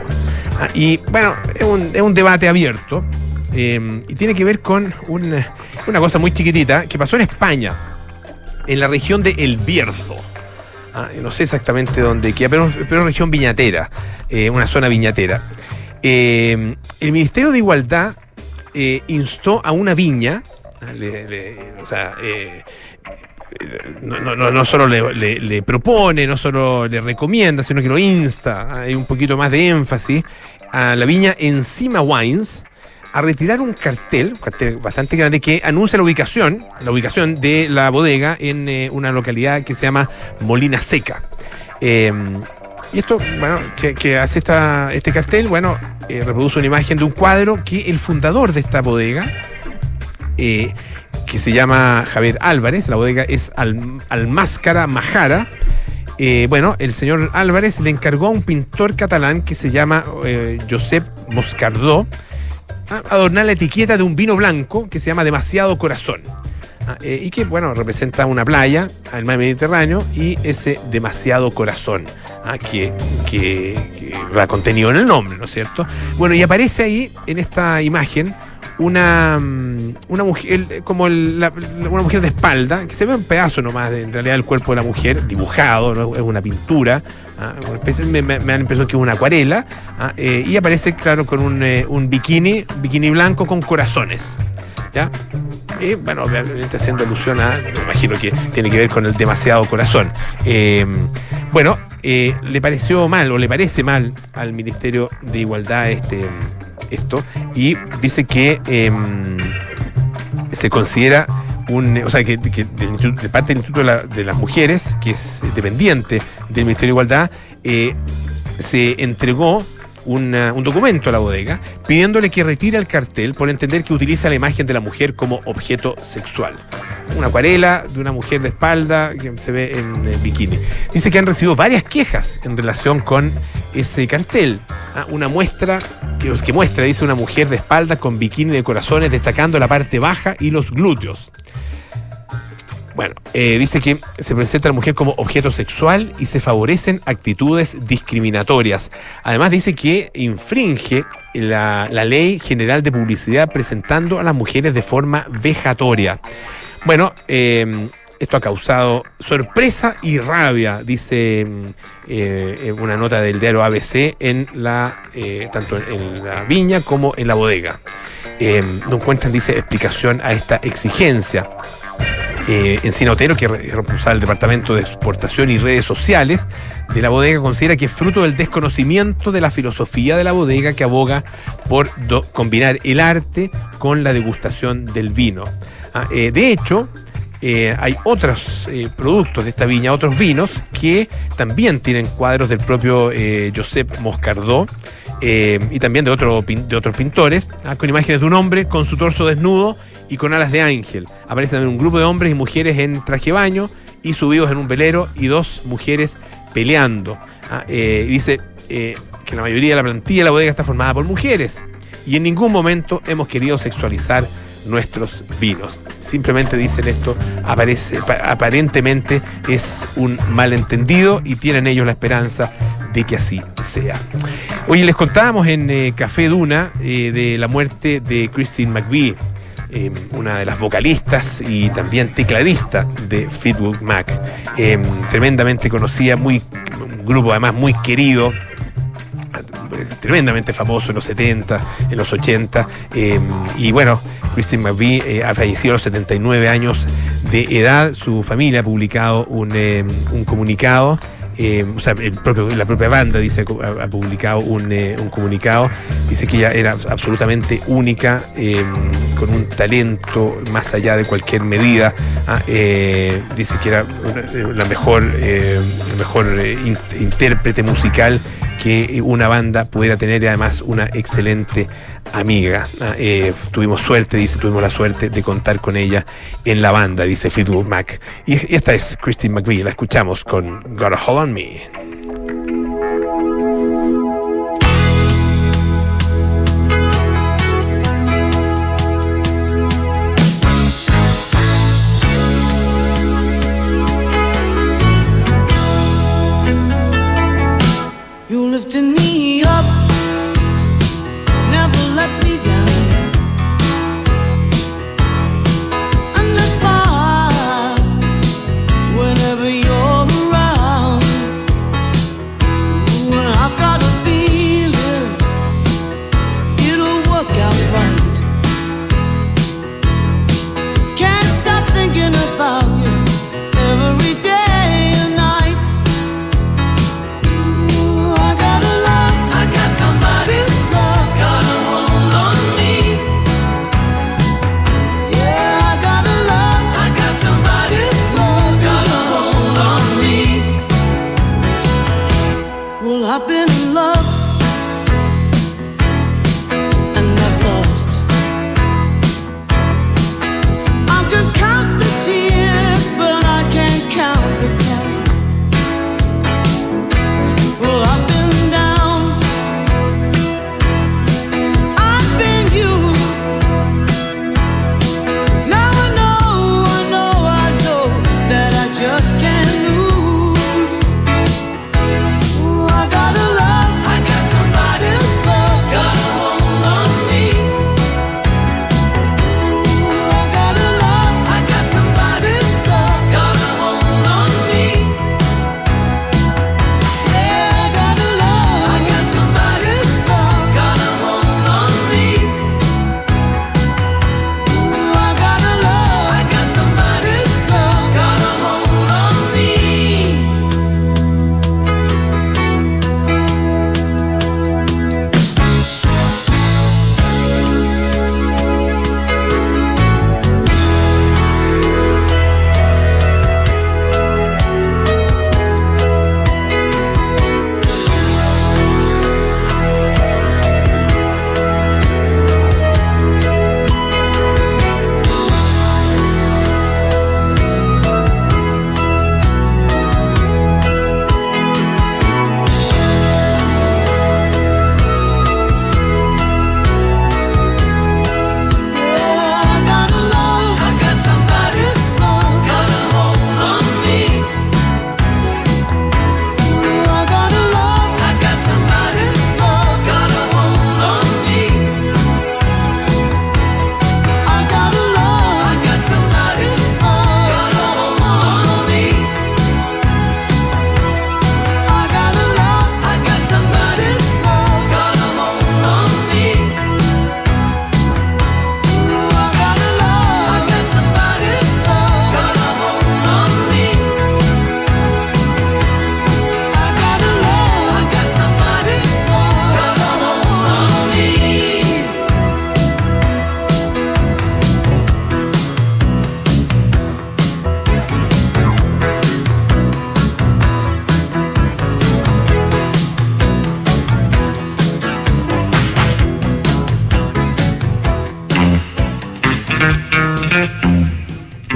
Ah, 0.61 0.69
y 0.75 0.99
bueno, 1.11 1.35
es 1.55 1.62
un, 1.62 1.90
es 1.95 2.02
un 2.02 2.12
debate 2.14 2.49
abierto 2.49 3.02
eh, 3.55 4.02
y 4.09 4.14
tiene 4.14 4.35
que 4.35 4.45
ver 4.45 4.61
con 4.61 4.93
un- 5.09 5.45
una 5.87 6.00
cosa 6.00 6.19
muy 6.19 6.33
chiquitita 6.33 6.87
que 6.87 6.99
pasó 6.99 7.17
en 7.17 7.23
España, 7.23 7.73
en 8.67 8.79
la 8.79 8.88
región 8.88 9.23
de 9.23 9.31
El 9.38 9.57
Bierzo. 9.57 10.17
Ah, 10.95 11.09
no 11.23 11.31
sé 11.31 11.45
exactamente 11.45 12.00
dónde 12.00 12.33
queda, 12.33 12.49
pero, 12.49 12.73
pero 12.88 13.05
región 13.05 13.31
viñatera, 13.31 13.88
eh, 14.29 14.50
una 14.50 14.67
zona 14.67 14.88
viñatera. 14.88 15.40
Eh, 16.02 16.75
el 17.00 17.12
Ministerio 17.12 17.50
de 17.52 17.59
Igualdad 17.59 18.14
eh, 18.75 19.02
instó 19.07 19.61
a 19.64 19.73
una 19.73 19.95
viña, 19.95 20.43
ah, 20.83 20.93
o 21.81 21.87
sea, 21.87 22.14
eh, 22.23 22.64
no, 24.02 24.64
solo 24.64 24.87
le, 24.87 25.62
propone, 25.62 26.26
no 26.26 26.37
solo 26.37 26.87
le 26.87 27.00
recomienda, 27.00 27.62
sino 27.62 27.80
que 27.83 27.88
lo 27.88 27.99
insta, 27.99 28.83
hay 28.83 28.95
un 28.95 29.07
poquito 29.07 29.37
más 29.37 29.50
de 29.50 29.69
énfasis, 29.69 30.25
a 30.73 30.95
la 30.97 31.04
viña 31.04 31.35
Encima 31.38 32.00
Wines 32.00 32.64
a 33.12 33.23
retirar 33.23 33.61
un 33.61 33.73
cartel, 33.73 34.28
un 34.35 34.40
cartel 34.40 34.76
bastante 34.76 35.16
grande, 35.16 35.40
que 35.40 35.61
anuncia 35.64 35.97
la 35.97 36.04
ubicación, 36.04 36.64
la 36.80 36.92
ubicación 36.92 37.35
de 37.35 37.69
la 37.69 37.90
bodega 37.90 38.37
en 38.38 38.69
eh, 38.69 38.88
una 38.92 39.11
localidad 39.11 39.64
que 39.64 39.75
se 39.75 39.83
llama 39.83 40.09
Molina 40.40 40.78
Seca. 40.78 41.23
Eh, 41.80 42.12
y 42.92 42.99
esto, 42.99 43.19
bueno, 43.38 43.57
que, 43.80 43.95
que 43.95 44.19
hace 44.19 44.40
esta, 44.40 44.92
este 44.92 45.12
cartel, 45.12 45.47
bueno, 45.47 45.76
eh, 46.09 46.23
reproduce 46.26 46.59
una 46.59 46.66
imagen 46.66 46.99
de 46.99 47.04
un 47.04 47.12
cuadro 47.12 47.62
que 47.64 47.88
el 47.88 48.00
fundador 48.00 48.52
de 48.52 48.61
esta 48.61 48.83
bodega, 48.83 49.30
eh, 50.37 50.75
que 51.26 51.38
se 51.38 51.52
llama 51.52 52.05
Javier 52.07 52.38
Álvarez, 52.40 52.88
la 52.88 52.97
bodega 52.97 53.23
es 53.23 53.52
Al, 53.57 54.00
Almáscara 54.09 54.87
Majara. 54.87 55.49
Eh, 56.19 56.47
bueno, 56.50 56.76
el 56.79 56.93
señor 56.93 57.31
Álvarez 57.33 57.81
le 57.81 57.90
encargó 57.90 58.26
a 58.26 58.31
un 58.31 58.43
pintor 58.43 58.95
catalán 58.97 59.43
que 59.43 59.55
se 59.55 59.71
llama 59.71 60.05
eh, 60.25 60.59
Josep 60.69 61.05
Moscardó 61.31 62.07
adornar 63.09 63.47
la 63.47 63.52
etiqueta 63.52 63.97
de 63.97 64.02
un 64.02 64.17
vino 64.17 64.37
blanco 64.37 64.88
que 64.88 64.99
se 64.99 65.07
llama 65.07 65.25
Demasiado 65.25 65.79
Corazón. 65.79 66.23
Ah, 66.87 66.97
eh, 67.02 67.21
y 67.23 67.31
que, 67.31 67.45
bueno, 67.45 67.75
representa 67.75 68.26
una 68.26 68.45
playa 68.45 68.88
al 69.12 69.25
mar 69.25 69.38
Mediterráneo 69.38 70.02
y 70.14 70.38
ese 70.43 70.81
demasiado 70.90 71.50
corazón 71.50 72.05
ah, 72.43 72.57
que, 72.57 72.93
que, 73.31 73.79
que 73.99 74.12
va 74.37 74.47
contenido 74.47 74.90
en 74.90 74.97
el 74.97 75.05
nombre, 75.05 75.37
¿no 75.37 75.45
es 75.45 75.52
cierto? 75.52 75.87
Bueno, 76.17 76.35
y 76.35 76.43
aparece 76.43 76.83
ahí 76.83 77.12
en 77.26 77.38
esta 77.38 77.83
imagen 77.83 78.35
una, 78.80 79.38
mm, 79.40 79.94
una 80.08 80.25
mujer, 80.25 80.60
eh, 80.70 80.80
como 80.82 81.06
el- 81.06 81.37
una 81.78 82.02
mujer 82.02 82.20
de 82.20 82.28
espalda, 82.28 82.87
que 82.87 82.94
se 82.94 83.06
ve 83.06 83.14
un 83.14 83.25
pedazo 83.25 83.62
nomás 83.62 83.90
de, 83.90 84.02
en 84.02 84.12
realidad 84.12 84.34
del 84.34 84.44
cuerpo 84.44 84.72
de 84.72 84.76
la 84.76 84.82
mujer, 84.82 85.26
dibujado, 85.26 86.14
es 86.14 86.20
una 86.20 86.40
pintura, 86.42 87.02
ah, 87.38 87.54
me, 88.06 88.22
me- 88.22 88.38
da 88.38 88.46
la 88.46 88.60
impresión 88.60 88.87
que 88.88 88.96
es 88.96 89.02
una 89.02 89.12
acuarela, 89.12 89.66
ah, 89.99 90.12
eh, 90.16 90.44
y 90.46 90.56
aparece, 90.56 90.94
claro, 90.94 91.25
con 91.26 91.40
un, 91.40 91.62
eh, 91.62 91.84
un 91.88 92.08
bikini, 92.10 92.64
bikini 92.80 93.10
blanco 93.10 93.46
con 93.46 93.60
corazones. 93.62 94.38
¿Ya? 94.92 95.08
Y 95.80 95.94
bueno, 95.94 96.25
obviamente 96.25 96.76
haciendo 96.76 97.04
alusión 97.04 97.38
a, 97.38 97.50
me 97.62 97.70
imagino 97.84 98.16
que 98.18 98.32
tiene 98.52 98.68
que 98.70 98.76
ver 98.78 98.88
con 98.90 99.06
el 99.06 99.14
demasiado 99.14 99.64
corazón. 99.66 100.10
Eh, 100.44 100.84
bueno, 101.52 101.78
eh, 102.02 102.34
le 102.42 102.60
pareció 102.60 103.08
mal 103.08 103.30
o 103.30 103.38
le 103.38 103.49
parece 103.49 103.84
mal 103.84 104.12
al 104.32 104.52
Ministerio 104.52 105.08
de 105.22 105.38
Igualdad 105.38 105.90
este, 105.92 106.25
esto 106.90 107.23
y 107.54 107.76
dice 108.00 108.25
que 108.25 108.61
eh, 108.66 108.90
se 110.52 110.70
considera 110.70 111.26
un, 111.68 111.99
o 112.04 112.11
sea, 112.11 112.25
que, 112.25 112.37
de 112.37 113.28
parte 113.28 113.49
del 113.49 113.59
Instituto 113.59 113.80
de, 113.80 113.85
la- 113.85 114.02
de 114.02 114.25
las 114.25 114.37
Mujeres, 114.37 114.97
que 115.00 115.11
es 115.11 115.42
dependiente 115.54 116.20
del 116.49 116.64
Ministerio 116.64 116.88
de 116.88 117.02
Igualdad, 117.02 117.30
eh, 117.62 117.94
se 118.59 119.02
entregó 119.02 119.64
un 120.17 120.64
documento 120.64 121.09
a 121.09 121.12
la 121.12 121.19
bodega 121.19 121.61
pidiéndole 121.87 122.31
que 122.31 122.43
retire 122.43 122.79
el 122.79 122.87
cartel 122.87 123.35
por 123.35 123.49
entender 123.49 123.85
que 123.85 123.93
utiliza 123.93 124.29
la 124.29 124.35
imagen 124.35 124.67
de 124.67 124.75
la 124.75 124.81
mujer 124.81 125.14
como 125.14 125.40
objeto 125.45 125.95
sexual. 126.02 126.55
Una 127.17 127.29
acuarela 127.29 127.85
de 127.93 128.00
una 128.00 128.12
mujer 128.12 128.40
de 128.40 128.49
espalda 128.49 129.12
que 129.14 129.37
se 129.38 129.52
ve 129.52 129.79
en 129.79 130.07
eh, 130.07 130.17
bikini. 130.23 130.59
Dice 130.93 131.11
que 131.11 131.19
han 131.19 131.26
recibido 131.26 131.57
varias 131.57 131.85
quejas 131.85 132.40
en 132.45 132.57
relación 132.57 133.00
con 133.00 133.33
ese 133.75 134.07
cartel. 134.07 134.61
Ah, 134.95 135.07
Una 135.09 135.29
muestra 135.29 135.79
que, 136.19 136.33
que 136.45 136.52
muestra, 136.52 136.85
dice, 136.85 137.05
una 137.05 137.14
mujer 137.14 137.49
de 137.49 137.57
espalda 137.57 137.97
con 137.97 138.19
bikini 138.19 138.52
de 138.52 138.62
corazones 138.62 139.11
destacando 139.11 139.59
la 139.59 139.69
parte 139.69 139.99
baja 139.99 140.37
y 140.38 140.50
los 140.50 140.71
glúteos. 140.71 141.31
Bueno, 142.94 143.14
eh, 143.35 143.56
dice 143.59 143.80
que 143.80 143.99
se 144.18 144.35
presenta 144.35 144.68
a 144.68 144.70
la 144.70 144.75
mujer 144.75 144.94
como 144.94 145.12
objeto 145.16 145.50
sexual 145.50 146.12
y 146.18 146.26
se 146.26 146.40
favorecen 146.40 147.00
actitudes 147.04 147.76
discriminatorias. 147.87 148.90
Además 149.23 149.50
dice 149.50 149.75
que 149.75 150.11
infringe 150.14 151.04
la, 151.35 151.88
ley 151.88 152.38
general 152.38 152.82
de 152.82 152.92
publicidad 152.92 153.50
presentando 153.52 154.18
a 154.18 154.23
las 154.23 154.35
mujeres 154.35 154.75
de 154.75 154.82
forma 154.82 155.26
vejatoria. 155.28 156.20
Bueno, 156.85 157.12
eh, 157.28 157.88
esto 158.20 158.37
ha 158.37 158.40
causado 158.40 159.02
sorpresa 159.18 159.97
y 160.02 160.18
rabia, 160.18 160.82
dice 160.85 161.47
mm, 161.49 161.66
eh, 162.06 162.75
una 162.78 162.97
nota 162.97 163.23
del 163.23 163.40
diario 163.40 163.64
ABC 163.64 164.14
en 164.20 164.47
la 164.52 165.04
eh, 165.14 165.49
tanto 165.50 165.78
en 165.78 166.23
la 166.23 166.44
viña 166.44 166.82
como 166.82 167.14
en 167.16 167.26
la 167.26 167.35
bodega. 167.35 167.80
Eh, 168.38 168.62
no 168.88 168.97
encuentran, 168.97 169.32
dice, 169.32 169.52
explicación 169.52 170.20
a 170.23 170.32
esta 170.32 170.56
exigencia. 170.56 171.49
Eh, 172.49 172.80
Encina 172.82 173.12
Otero, 173.12 173.37
que 173.37 173.44
es 173.44 173.50
responsable 173.50 174.14
del 174.14 174.20
Departamento 174.20 174.75
de 174.75 174.80
Exportación 174.80 175.50
y 175.50 175.59
Redes 175.59 175.85
Sociales 175.85 176.47
de 176.94 177.02
la 177.02 177.09
bodega, 177.09 177.40
considera 177.40 177.76
que 177.76 177.85
es 177.85 177.92
fruto 177.92 178.23
del 178.23 178.35
desconocimiento 178.35 179.30
de 179.30 179.40
la 179.40 179.50
filosofía 179.50 180.16
de 180.16 180.25
la 180.25 180.32
bodega 180.32 180.73
que 180.73 180.85
aboga 180.85 181.25
por 181.68 181.90
combinar 182.32 182.78
el 182.82 183.00
arte 183.00 183.50
con 183.78 184.02
la 184.02 184.12
degustación 184.12 184.87
del 184.87 185.11
vino. 185.11 185.44
Ah, 185.94 186.06
eh, 186.12 186.30
de 186.32 186.52
hecho, 186.52 186.88
eh, 187.42 187.76
hay 187.78 187.97
otros 188.04 188.68
eh, 188.70 188.88
productos 188.94 189.44
de 189.44 189.50
esta 189.50 189.66
viña, 189.66 189.92
otros 189.92 190.18
vinos, 190.18 190.50
que 190.78 191.09
también 191.37 191.80
tienen 191.80 192.06
cuadros 192.06 192.49
del 192.49 192.59
propio 192.59 193.12
Josep 193.54 193.99
Moscardó 194.00 194.66
y 195.23 195.78
también 195.78 196.04
de, 196.04 196.16
de 196.16 196.76
otros 196.76 196.97
pintores, 196.97 197.49
ah, 197.64 197.76
con 197.76 197.88
imágenes 197.88 198.20
de 198.20 198.26
un 198.26 198.32
hombre 198.32 198.66
con 198.66 198.87
su 198.87 198.97
torso 198.97 199.26
desnudo 199.26 199.76
y 200.11 200.17
con 200.17 200.35
alas 200.35 200.52
de 200.52 200.61
ángel. 200.61 201.07
Aparecen 201.29 201.59
también 201.59 201.71
un 201.71 201.79
grupo 201.79 201.99
de 201.99 202.05
hombres 202.05 202.33
y 202.33 202.35
mujeres 202.35 202.79
en 202.79 203.02
traje 203.05 203.33
baño 203.33 203.71
y 204.02 204.12
subidos 204.12 204.50
en 204.50 204.59
un 204.59 204.69
velero 204.69 205.09
y 205.14 205.29
dos 205.29 205.62
mujeres 205.64 206.19
peleando. 206.52 207.17
Ah, 207.50 207.64
y 207.69 208.07
dice 208.07 208.40
que 208.69 209.37
la 209.37 209.43
mayoría 209.43 209.71
de 209.71 209.76
la 209.76 209.83
plantilla 209.83 210.21
de 210.21 210.25
la 210.25 210.31
bodega 210.31 210.50
está 210.50 210.64
formada 210.64 210.95
por 210.95 211.05
mujeres 211.05 211.64
y 212.07 212.17
en 212.17 212.23
ningún 212.23 212.52
momento 212.52 213.02
hemos 213.07 213.29
querido 213.29 213.59
sexualizar 213.59 214.26
nuestros 214.67 215.25
vinos. 215.40 215.79
Simplemente 216.00 216.57
dicen 216.57 216.88
esto, 216.88 217.17
aparece, 217.45 217.99
aparentemente 218.25 219.23
es 219.49 219.88
un 219.97 220.19
malentendido 220.31 221.21
y 221.25 221.37
tienen 221.37 221.67
ellos 221.67 221.87
la 221.87 221.93
esperanza 221.93 222.52
de 222.93 223.05
que 223.05 223.17
así 223.17 223.40
sea. 223.62 223.97
Oye, 224.67 224.85
les 224.85 224.97
contábamos 224.97 225.47
en 225.47 225.71
eh, 225.71 225.93
Café 225.97 226.29
Duna 226.29 226.73
eh, 226.83 227.12
de 227.12 227.38
la 227.38 227.49
muerte 227.49 228.00
de 228.00 228.29
Christine 228.33 228.73
McVie, 228.73 229.14
em, 229.73 229.95
una 230.12 230.39
de 230.39 230.45
las 230.45 230.59
vocalistas 230.59 231.41
y 231.41 231.69
también 231.71 232.09
tecladista 232.09 232.87
de 233.09 233.29
Fleetwood 233.29 233.81
Mac, 233.81 234.12
em, 234.57 234.83
tremendamente 235.11 235.69
conocida, 235.69 236.17
muy, 236.17 236.43
un 236.81 237.05
grupo 237.05 237.31
además 237.31 237.55
muy 237.55 237.75
querido 237.75 238.33
tremendamente 240.00 240.53
famoso 240.53 240.91
en 240.91 240.97
los 240.97 241.05
70, 241.05 241.61
en 241.91 241.97
los 241.97 242.12
80. 242.12 242.69
Em, 242.95 243.23
y 243.57 243.73
bueno, 243.73 244.00
Christine 244.35 244.62
McVie 244.62 245.03
eh, 245.07 245.25
ha 245.25 245.35
fallecido 245.35 245.73
a 245.73 245.75
los 245.75 245.83
79 245.83 246.49
años 246.49 246.87
de 247.31 247.43
edad. 247.59 247.95
Su 247.95 248.23
familia 248.23 248.61
ha 248.61 248.62
publicado 248.62 249.25
un, 249.27 249.50
comunicado. 250.25 250.99
Sea, 251.78 251.94
la 251.94 252.64
propia 252.66 252.88
banda 252.88 253.18
dice, 253.18 253.42
ha, 253.42 253.87
publicado 253.87 254.40
eh, 254.70 254.97
un, 255.00 255.09
comunicado, 255.09 255.70
dice 256.09 256.26
que 256.26 256.37
ella 256.37 256.52
era 256.52 256.76
absolutamente 256.88 257.62
única, 257.66 258.23
con 259.18 259.30
un 259.30 259.49
talento 259.49 260.38
más 260.52 260.75
allá 260.75 260.99
de 260.99 261.04
cualquier 261.04 261.42
medida. 261.42 261.94
Ah, 262.26 262.40
eh, 262.47 263.23
dice 263.37 263.54
que 263.62 263.70
era 263.70 263.87
la 264.54 264.64
mejor, 264.66 265.02
la 265.02 265.97
mejor 265.97 266.26
intérprete 266.99 267.62
musical 267.62 268.20
que 268.61 269.00
una 269.02 269.26
banda 269.26 269.64
pudiera 269.64 269.97
tener 269.97 270.26
además 270.29 270.61
una 270.61 270.85
excelente 270.93 271.67
amiga. 272.12 272.67
Ah, 272.81 272.95
eh, 272.99 273.33
tuvimos 273.50 273.81
suerte, 273.81 274.17
dice, 274.17 274.38
tuvimos 274.38 274.62
la 274.62 274.71
suerte 274.71 275.09
de 275.09 275.23
contar 275.23 275.61
con 275.61 275.76
ella 275.76 276.05
en 276.45 276.61
la 276.61 276.71
banda, 276.71 277.05
dice 277.05 277.31
Fleetwood 277.31 277.67
Mac. 277.67 278.00
Y 278.26 278.55
esta 278.55 278.75
es 278.75 278.99
Christine 279.00 279.35
McVie, 279.35 279.64
la 279.64 279.71
escuchamos 279.71 280.25
con 280.25 280.62
Got 280.75 280.93
a 280.93 280.99
Hold 281.07 281.19
on 281.19 281.33
Me. 281.33 282.00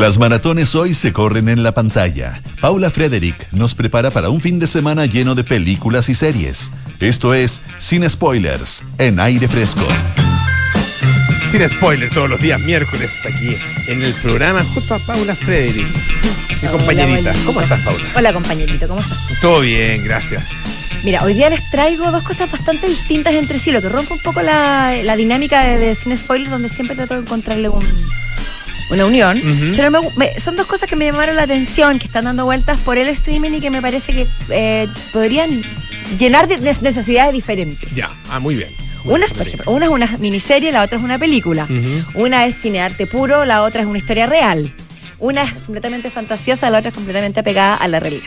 Las 0.04 0.18
maratones 0.18 0.74
hoy 0.74 0.92
se 0.92 1.14
corren 1.14 1.48
en 1.48 1.62
la 1.62 1.72
pantalla. 1.72 2.42
Paula 2.60 2.90
Frederick 2.90 3.50
nos 3.52 3.74
prepara 3.74 4.10
para 4.10 4.28
un 4.28 4.42
fin 4.42 4.58
de 4.58 4.66
semana 4.66 5.06
lleno 5.06 5.34
de 5.34 5.44
películas 5.44 6.10
y 6.10 6.14
series. 6.14 6.70
Esto 7.00 7.32
es 7.32 7.62
Sin 7.78 8.06
Spoilers, 8.06 8.84
en 8.98 9.18
aire 9.18 9.48
fresco. 9.48 9.86
Sin 11.50 11.66
spoilers 11.70 12.12
todos 12.12 12.28
los 12.28 12.38
días 12.38 12.60
miércoles 12.60 13.10
aquí 13.24 13.56
en 13.88 14.02
el 14.02 14.12
programa 14.12 14.62
junto 14.74 14.94
a 14.94 14.98
Paula 14.98 15.34
Frederick, 15.34 15.86
mi 16.60 16.68
compañerita. 16.68 17.32
¿Cómo 17.46 17.62
estás, 17.62 17.80
Paula? 17.80 18.04
Hola 18.14 18.32
compañerito, 18.34 18.86
¿cómo 18.86 19.00
estás? 19.00 19.18
Todo 19.40 19.60
bien, 19.60 20.04
gracias. 20.04 20.48
Mira, 21.02 21.22
hoy 21.22 21.32
día 21.32 21.48
les 21.48 21.70
traigo 21.70 22.12
dos 22.12 22.24
cosas 22.24 22.52
bastante 22.52 22.88
distintas 22.88 23.32
entre 23.32 23.58
sí, 23.58 23.72
lo 23.72 23.80
que 23.80 23.88
rompe 23.88 24.12
un 24.12 24.20
poco 24.20 24.42
la, 24.42 24.94
la 25.02 25.16
dinámica 25.16 25.64
de, 25.64 25.78
de 25.78 25.94
Cine 25.94 26.18
Spoiler, 26.18 26.50
donde 26.50 26.68
siempre 26.68 26.94
trato 26.94 27.14
de 27.14 27.20
encontrarle 27.20 27.70
un, 27.70 27.82
una 28.90 29.06
unión. 29.06 29.40
Pero 29.76 29.90
me 30.16 30.40
son 30.40 30.56
dos 30.56 30.66
cosas 30.66 30.88
que 30.88 30.96
me 30.96 31.06
llamaron 31.06 31.36
la 31.36 31.42
atención, 31.42 31.98
que 31.98 32.06
están 32.06 32.24
dando 32.24 32.44
vueltas 32.44 32.78
por 32.78 32.98
el 32.98 33.08
streaming 33.08 33.52
y 33.52 33.60
que 33.60 33.70
me 33.70 33.82
parece 33.82 34.12
que 34.12 34.26
eh, 34.50 34.88
podrían 35.12 35.50
llenar 36.18 36.48
de 36.48 36.58
de 36.58 36.74
necesidades 36.82 37.32
diferentes. 37.32 37.90
Ya, 37.94 38.10
ah, 38.30 38.38
muy 38.38 38.56
bien. 38.56 38.70
Muy 39.04 39.14
Una 39.14 39.26
bien, 39.26 39.36
por 39.36 39.46
ejemplo, 39.46 39.72
una 39.72 39.86
es 39.86 39.90
una 39.90 40.16
miniserie, 40.18 40.72
la 40.72 40.82
otra 40.82 40.98
es 40.98 41.04
una 41.04 41.18
película. 41.18 41.66
Una 42.14 42.46
es 42.46 42.56
cinearte 42.56 43.06
puro, 43.06 43.44
la 43.44 43.62
otra 43.62 43.82
es 43.82 43.86
una 43.86 43.98
historia 43.98 44.26
real. 44.26 44.72
Una 45.18 45.42
es 45.42 45.52
completamente 45.52 46.10
fantasiosa, 46.10 46.70
la 46.70 46.78
otra 46.78 46.88
es 46.88 46.94
completamente 46.94 47.40
apegada 47.40 47.76
a 47.76 47.88
la 47.88 48.00
realidad. 48.00 48.24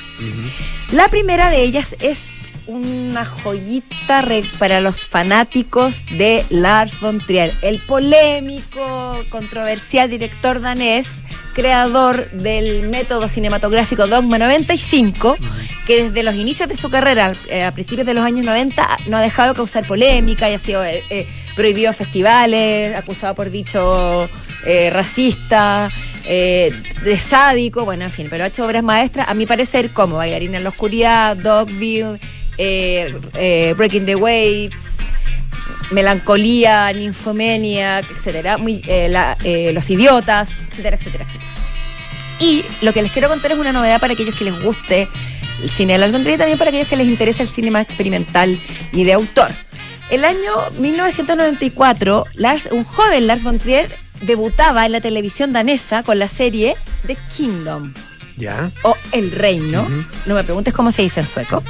La 0.92 1.10
primera 1.10 1.50
de 1.50 1.64
ellas 1.64 1.96
es 2.00 2.24
una 2.68 3.26
joyita 3.26 4.24
para 4.60 4.80
los 4.82 5.08
fanáticos 5.08 6.04
de 6.18 6.46
Lars 6.50 7.00
von 7.00 7.20
Trier, 7.20 7.52
el 7.62 7.80
polémico, 7.80 9.24
controversial 9.30 10.10
director 10.10 10.62
danés, 10.62 11.08
creador 11.54 12.30
del 12.32 12.90
método 12.90 13.28
cinematográfico 13.28 14.08
Dogma 14.08 14.38
95, 14.38 15.38
que 15.86 16.04
desde 16.04 16.24
los 16.24 16.36
inicios 16.36 16.70
de 16.70 16.76
su 16.76 16.90
carrera, 16.90 17.34
eh, 17.50 17.64
a 17.64 17.72
principios 17.72 18.06
de 18.06 18.14
los 18.14 18.24
años 18.24 18.46
90, 18.46 18.98
no 19.08 19.18
ha 19.18 19.22
dejado 19.22 19.54
de 19.54 19.58
causar 19.58 19.88
polémica 19.88 20.50
y 20.50 20.54
ha 20.54 20.60
sido 20.60 20.84
eh, 20.84 21.04
eh, 21.10 21.26
prohibido 21.56 21.92
festivales, 21.94 22.96
acusado 22.96 23.34
por 23.34 23.50
dicho 23.50 24.30
eh, 24.66 24.90
racista, 24.92 25.90
eh, 26.30 26.74
de 27.04 27.18
sádico, 27.18 27.86
bueno, 27.86 28.04
en 28.04 28.12
fin, 28.12 28.28
pero 28.30 28.44
ha 28.44 28.48
hecho 28.48 28.66
obras 28.66 28.84
maestras, 28.84 29.30
a 29.30 29.34
mi 29.34 29.46
parecer, 29.46 29.92
como 29.92 30.18
Bailarina 30.18 30.58
en 30.58 30.64
la 30.64 30.70
Oscuridad, 30.70 31.38
Dogville, 31.38 32.20
eh, 32.58 33.14
eh, 33.36 33.74
Breaking 33.78 34.06
the 34.06 34.16
Waves, 34.16 34.98
Melancolía, 35.92 36.92
Ninfomania, 36.94 38.00
etcétera, 38.00 38.58
muy, 38.58 38.82
eh, 38.88 39.08
la- 39.10 39.38
Los 39.74 39.90
Idiotas, 39.90 40.50
etcétera, 40.72 40.98
etcétera, 40.98 41.24
etcétera. 41.26 41.52
Y 42.40 42.64
lo 42.82 42.94
que 42.94 43.02
les 43.02 43.12
quiero 43.12 43.30
contar 43.30 43.52
es 43.52 43.58
una 43.58 43.72
novedad 43.72 44.00
para 44.00 44.14
aquellos 44.14 44.36
que 44.36 44.44
les 44.46 44.62
guste 44.62 45.08
el 45.64 45.70
cine 45.72 45.94
de 45.94 46.00
Lars 46.00 46.12
von 46.14 46.22
Trier 46.22 46.36
y 46.36 46.38
también 46.38 46.58
para 46.60 46.70
aquellos 46.70 46.88
que 46.88 46.96
les 46.98 47.08
interesa 47.08 47.42
el 47.42 47.50
cine 47.50 47.72
más 47.72 47.84
experimental 47.84 48.58
y 48.92 49.04
de 49.06 49.14
autor. 49.14 49.50
El 50.12 50.24
año 50.24 50.52
1994, 50.80 52.26
Lars, 52.36 52.70
un 52.72 52.84
joven 52.84 53.26
Lars 53.28 53.44
von 53.44 53.58
Trier 53.58 53.90
debutaba 54.22 54.86
en 54.86 54.92
la 54.92 55.02
televisión 55.02 55.52
danesa 55.52 56.04
con 56.04 56.20
la 56.20 56.28
serie 56.28 56.76
The 57.08 57.18
Kingdom 57.36 57.94
Ya. 58.38 58.72
o 58.84 58.96
El 59.12 59.32
Reino, 59.32 59.88
no 60.28 60.36
me 60.36 60.44
preguntes 60.44 60.74
cómo 60.74 60.92
se 60.92 61.02
dice 61.02 61.22
en 61.22 61.28
sueco, 61.28 61.64